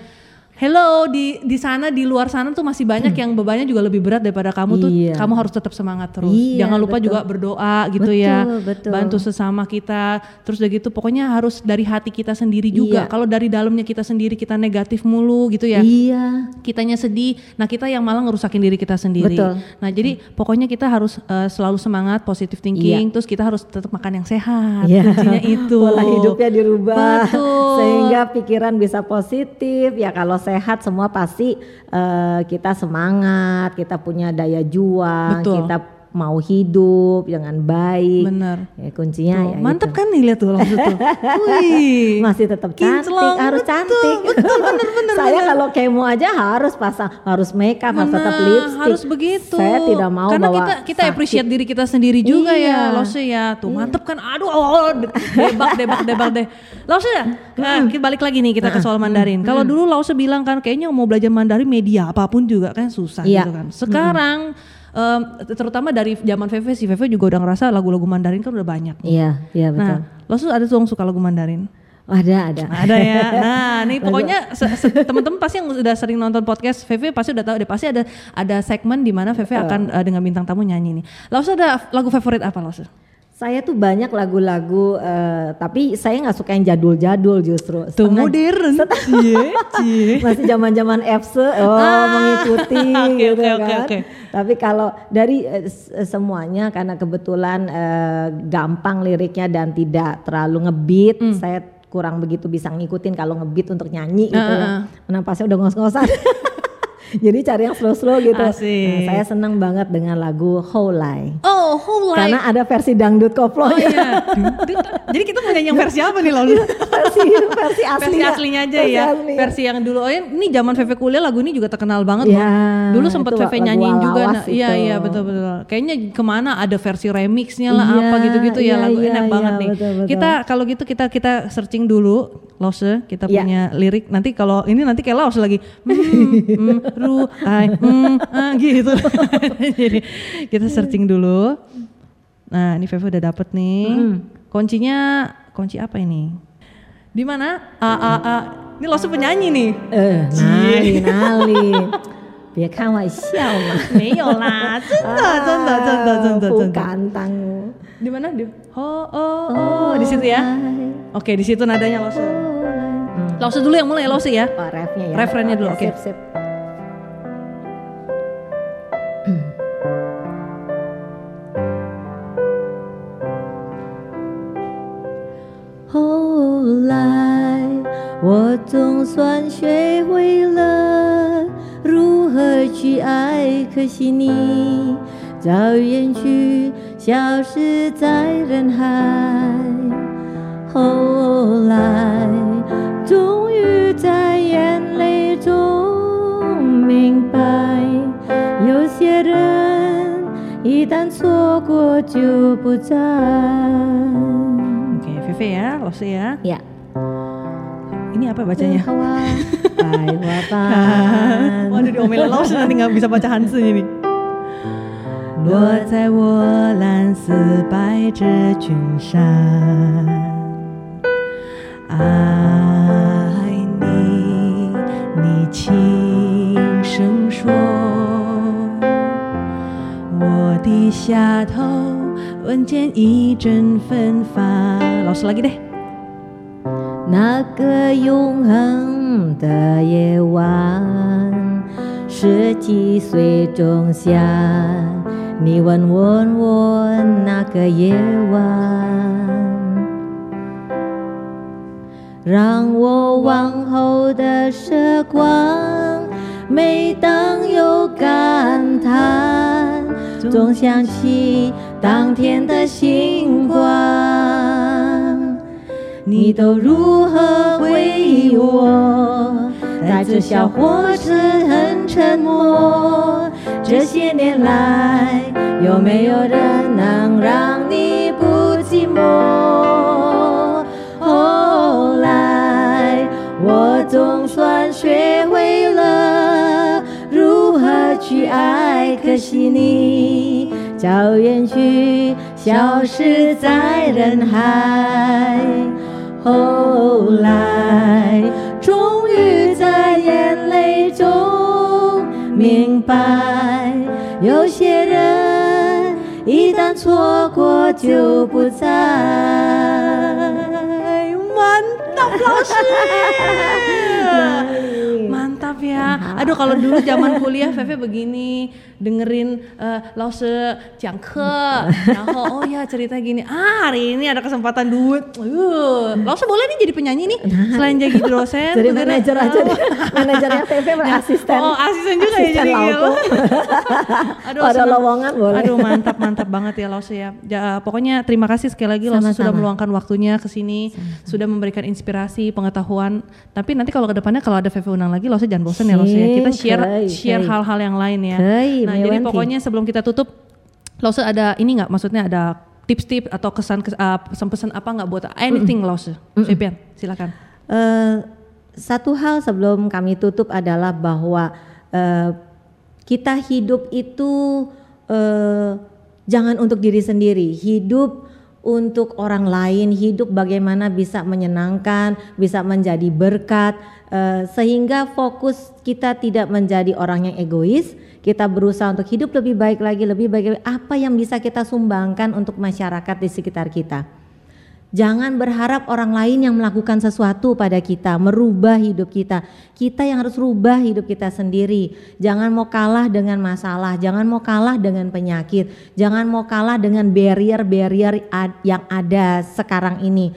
[0.55, 4.23] Hello di di sana di luar sana tuh masih banyak yang bebannya juga lebih berat
[4.23, 4.87] daripada kamu tuh.
[4.87, 5.19] Iya.
[5.19, 6.31] Kamu harus tetap semangat terus.
[6.31, 7.07] Iya, Jangan lupa betul.
[7.11, 8.39] juga berdoa gitu Betul, ya.
[8.63, 8.91] betul.
[8.95, 10.23] Bantu sesama kita.
[10.47, 13.03] Terus udah gitu pokoknya harus dari hati kita sendiri juga.
[13.03, 13.11] Iya.
[13.11, 15.83] Kalau dari dalamnya kita sendiri kita negatif mulu gitu ya.
[15.83, 16.55] Iya.
[16.63, 19.35] Kitanya sedih, nah kita yang malah ngerusakin diri kita sendiri.
[19.35, 19.59] Betul.
[19.59, 24.23] Nah jadi pokoknya kita harus eh, selalu semangat, positive thinking, terus kita harus tetap makan
[24.23, 24.87] yang sehat.
[24.87, 25.03] Iya.
[25.03, 25.83] Kuncinya itu.
[25.83, 27.75] Pola hidupnya dirubah Betul.
[27.83, 29.99] sehingga pikiran bisa positif.
[29.99, 31.57] Ya kalau sehat semua pasti
[31.89, 35.65] eh, kita semangat, kita punya daya juang, Betul.
[35.65, 38.23] kita mau hidup dengan baik.
[38.25, 38.71] Bener.
[38.79, 40.95] Ya kuncinya Tuh, ya mantap kan nih lihat tuh langsung tuh.
[41.43, 42.23] Wih.
[42.23, 44.19] Masih tetap cantik, Kinclong, harus betul, cantik.
[44.23, 45.49] betul, bener, bener, Saya bener.
[45.51, 48.79] kalau kemo aja harus pasang, harus make up, harus tetap Benar, lipstick.
[48.79, 49.57] harus begitu.
[49.59, 51.11] Saya tidak mau Karena bawa kita kita sakit.
[51.11, 52.71] appreciate diri kita sendiri juga Iya.
[52.71, 53.45] ya, Lose ya.
[53.57, 54.17] Tuh mantep kan.
[54.17, 56.47] Aduh, oh, oh, debak debak debak deh.
[56.85, 57.25] Lause ya.
[57.55, 59.43] Nah, kita balik lagi nih kita ke soal Mandarin.
[59.43, 63.27] Kalau dulu Lause bilang kan kayaknya mau belajar Mandarin media apa pun juga kan susah
[63.27, 63.43] Iya.
[63.43, 63.67] gitu kan.
[63.69, 64.39] Sekarang
[64.95, 65.21] em,
[65.53, 68.97] terutama dari zaman VV sih VV juga udah ngerasa lagu-lagu Mandarin kan udah banyak.
[69.03, 69.99] Iya, iya betul.
[70.01, 71.69] Nah, Lause ada tuh yang suka lagu Mandarin.
[72.05, 72.65] ada, ada.
[72.69, 73.25] Ada ya.
[73.45, 74.53] Nah, nih pokoknya
[75.09, 78.05] teman-teman pasti yang udah sering nonton podcast VV pasti udah tahu deh pasti ada
[78.37, 81.05] ada segmen di mana VV akan uh, dengan bintang tamu nyanyi nih.
[81.33, 82.89] Lalu ada lagu favorit apa Lalu?
[83.45, 87.85] Saya tuh banyak lagu-lagu, eh, tapi saya nggak suka yang jadul-jadul justru.
[87.93, 88.73] Tuh modern.
[89.05, 89.37] Cie,
[89.77, 90.17] cie.
[90.25, 91.77] masih zaman-zaman FC, oh
[92.09, 93.05] mengikuti Ah.
[93.05, 93.81] Oke, gitu oke, oke, kan.
[93.85, 93.99] oke.
[94.33, 101.37] Tapi kalau dari s- semuanya karena kebetulan eh, gampang liriknya dan tidak terlalu ngebeat, Hmm.
[101.37, 104.69] saya kurang begitu bisa ngikutin kalau ngebeat untuk nyanyi gitu Ah, ah, ya.
[105.05, 106.09] Kenapa saya udah ngos-ngosan?
[107.17, 108.39] Jadi cari yang slow-slow gitu.
[108.39, 108.89] Asik.
[108.89, 111.37] Nah, saya senang banget dengan lagu Whole Lie.
[111.41, 112.19] Oh, whole life.
[112.21, 113.83] Karena ada versi dangdut Oh koplonya.
[113.85, 114.09] iya.
[115.15, 116.53] Jadi kita mau nyanyi yang versi apa nih Lalu?
[116.85, 117.99] versi versi aslinya.
[117.99, 119.05] versi aslinya aja Versi ya.
[119.09, 119.39] aslinya.
[119.39, 119.99] Versi yang dulu.
[120.01, 122.39] Oh ya, ini zaman VV kuliah lagu ini juga terkenal banget loh.
[122.39, 122.51] Ya,
[122.91, 124.23] Dulu sempat lagu nyanyiin juga.
[124.33, 125.67] Nah, iya iya betul betul.
[125.67, 129.25] Kayaknya ke mana ada versi remixnya lah Iya, apa gitu-gitu ya iya, lagu iya, enak
[129.25, 129.69] iya, banget nih.
[129.75, 130.09] betul, betul.
[130.11, 132.17] Kita kalau gitu kita kita searching dulu
[132.55, 133.43] Lose kita Iya.
[133.43, 134.05] punya lirik.
[134.09, 135.59] Nanti kalau ini nanti kayak Lose lagi.
[135.83, 138.94] Hmm, hmm, ru, ai, hmm, ah, gitu.
[139.76, 140.00] Jadi
[140.50, 141.60] kita searching dulu.
[142.50, 144.18] Nah ini VV udah dapet nih.
[144.50, 146.34] Kuncinya kunci apa ini?
[147.14, 147.78] Di mana?
[147.78, 148.38] A A A.
[148.80, 149.70] Ini Lose penyanyi nih.
[149.92, 151.70] Eh, nali nali.
[152.50, 156.82] 别开玩笑嘛，没有啦，真的真的真的真的不真的。
[156.82, 157.30] 敢当。
[158.02, 158.34] Di mana?
[158.34, 158.44] Di
[158.74, 160.42] oh oh oh di situ ya.
[161.14, 162.20] Oke, di situ nadanya Lose.
[163.40, 164.50] Lose dulu yang mulai Lose ya.
[164.50, 165.16] Oh, refnya ya.
[165.16, 165.88] Refrennya dulu, oke.
[165.94, 166.18] Sip, sip.
[178.27, 181.45] 我总算学会了
[181.83, 184.97] 如何去爱，可惜你
[185.39, 189.55] 早远去，消失在人海。
[190.73, 192.27] 后来，
[193.05, 197.39] 终于在眼泪中明白，
[198.67, 200.25] 有些人
[200.63, 202.97] 一旦错过就不再。
[204.97, 206.39] Oke, VV ya, Lose ya.
[206.43, 206.74] Ya.
[208.15, 208.79] Ini apa bacanya?
[211.69, 213.83] Wah, jadi Omila Laos nanti nggak bisa baca Hans ini.
[215.45, 216.41] 落在我
[216.81, 217.35] 蓝似
[217.69, 218.25] 白纸
[218.57, 219.21] 绢衫，
[221.89, 222.01] 爱
[223.77, 224.73] 你
[225.21, 227.53] 你轻声说，
[230.19, 231.61] 我低下头
[232.43, 234.81] 闻见一阵芬芳。
[235.05, 235.61] Laos 你
[237.07, 240.83] 那个永恒的夜晚，
[242.09, 244.11] 十几岁仲夏，
[245.43, 246.89] 你问问我
[247.25, 247.95] 那个夜
[248.33, 248.41] 晚，
[252.25, 256.03] 让我往后的时光，
[256.49, 259.85] 每当有感叹，
[260.31, 264.54] 总想起当天的星光。
[266.07, 269.51] 你都如何回忆我？
[269.89, 273.31] 带着小火车很沉默。
[273.63, 275.23] 这些年来，
[275.65, 278.27] 有没有人能让你不
[278.63, 280.63] 寂寞？
[281.01, 283.09] 后来，
[283.43, 295.41] 我总算学会了如何去爱，可惜你早已远去，消失在人海。
[296.25, 298.23] 后来，
[298.59, 302.03] 终于在眼泪中
[302.35, 303.75] 明白，
[304.23, 305.95] 有些人
[306.25, 308.67] 一旦错过就不再。
[311.37, 312.55] Mantap 老师
[315.55, 316.19] Mantap ya.
[316.19, 318.51] Aduh kalau dulu zaman kuliah Feve begini
[318.83, 321.23] Dengerin uh, Lause Jangke
[322.11, 323.23] Oh ya cerita gini.
[323.23, 325.15] Ah hari ini ada kesempatan duit.
[325.15, 327.21] Uh, Lause boleh nih jadi penyanyi nih
[327.55, 329.59] Selain jadi dosen Jadi manajer aja deh.
[329.97, 331.39] Manajernya Feve asisten.
[331.39, 332.89] Oh asisten juga ya jadi gitu
[334.35, 335.39] Aduh Ada lowongan boleh.
[335.39, 339.31] Aduh mantap mantap banget ya Lause ya, ya Pokoknya terima kasih sekali lagi Lause sudah
[339.31, 340.75] meluangkan waktunya ke sini
[341.07, 343.07] Sudah memberikan inspirasi, pengetahuan.
[343.31, 345.85] Tapi nanti kalau ke depannya kalau ada VV undang lagi, lo jangan bosan ya lo
[345.85, 346.25] ya.
[346.25, 348.19] Kita share share hal-hal yang lain ya.
[348.65, 350.09] Nah jadi pokoknya sebelum kita tutup,
[350.81, 351.69] lo ada ini nggak?
[351.69, 355.77] Maksudnya ada tips-tips atau kesan uh, pesan-pesan apa nggak buat anything mm -mm.
[355.77, 355.93] Lose?
[356.17, 357.13] Vivian, silakan.
[357.45, 358.09] Uh,
[358.57, 361.35] satu hal sebelum kami tutup adalah bahwa
[361.75, 362.11] uh,
[362.89, 364.47] kita hidup itu
[364.89, 365.61] uh,
[366.09, 368.09] jangan untuk diri sendiri, hidup
[368.45, 373.57] untuk orang lain, hidup bagaimana bisa menyenangkan, bisa menjadi berkat,
[373.95, 377.79] uh, sehingga fokus kita tidak menjadi orang yang egois.
[378.05, 380.45] Kita berusaha untuk hidup lebih baik lagi, lebih baik.
[380.45, 383.89] Apa yang bisa kita sumbangkan untuk masyarakat di sekitar kita?
[384.75, 389.23] Jangan berharap orang lain yang melakukan sesuatu pada kita, merubah hidup kita.
[389.55, 391.79] Kita yang harus rubah hidup kita sendiri.
[392.03, 395.47] Jangan mau kalah dengan masalah, jangan mau kalah dengan penyakit,
[395.79, 398.11] jangan mau kalah dengan barrier-barrier
[398.43, 400.11] yang ada sekarang ini.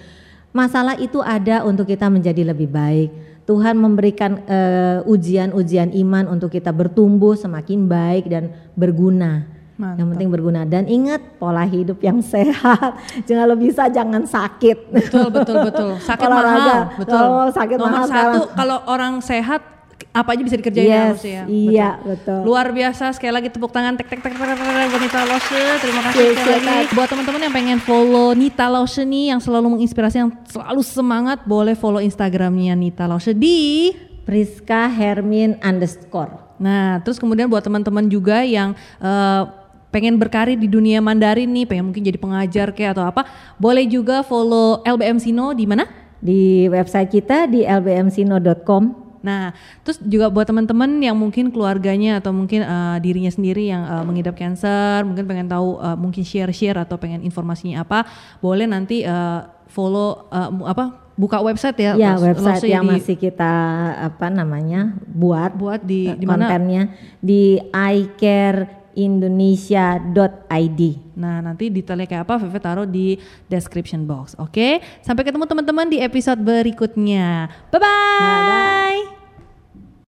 [0.50, 3.27] Masalah itu ada untuk kita menjadi lebih baik.
[3.48, 9.48] Tuhan memberikan eh, ujian-ujian uh, iman untuk kita bertumbuh semakin baik dan berguna.
[9.80, 10.04] Mantap.
[10.04, 13.00] Yang penting berguna dan ingat pola hidup yang sehat.
[13.30, 14.90] Jangan lo bisa jangan sakit.
[14.90, 15.90] Betul betul betul.
[16.02, 16.58] Sakit Olahraga.
[16.58, 16.82] mahal.
[16.98, 17.22] Betul.
[17.24, 19.77] Oh, sakit Nomor mahal satu kalau orang sehat
[20.14, 21.44] apa aja bisa dikerjain yes, harus ya.
[21.46, 22.10] Iya betul.
[22.12, 22.40] betul.
[22.48, 25.64] Luar biasa sekali lagi tepuk tangan tek tek tek tek tek buat Nita Lose.
[25.84, 29.78] Terima kasih yes, sekali lagi buat teman-teman yang pengen follow Nita Lose nih yang selalu
[29.78, 33.94] menginspirasi yang selalu semangat boleh follow Instagramnya Nita Lose di
[34.26, 36.58] Priska Hermin underscore.
[36.58, 41.90] Nah terus kemudian buat teman-teman juga yang uh, pengen berkarir di dunia Mandarin nih, pengen
[41.90, 43.26] mungkin jadi pengajar kayak atau apa,
[43.58, 45.88] boleh juga follow LBM Sino di mana?
[46.18, 49.07] Di website kita di lbmsino.com.
[49.22, 54.04] Nah, terus juga buat teman-teman yang mungkin keluarganya atau mungkin uh, dirinya sendiri yang uh,
[54.06, 58.06] mengidap cancer, mungkin pengen tahu uh, mungkin share-share atau pengen informasinya apa,
[58.40, 61.92] boleh nanti uh, follow uh, apa buka website ya?
[61.98, 63.54] Ya website yang di, masih kita
[63.98, 70.82] apa namanya buat buat di di kontennya di iCare indonesia.id.
[71.14, 73.14] Nah, nanti detailnya kayak apa Veve taruh di
[73.46, 74.34] description box.
[74.42, 74.82] Oke?
[75.06, 77.46] Sampai ketemu teman-teman di episode berikutnya.
[77.70, 78.18] Bye-bye.
[78.18, 79.17] Bye bye.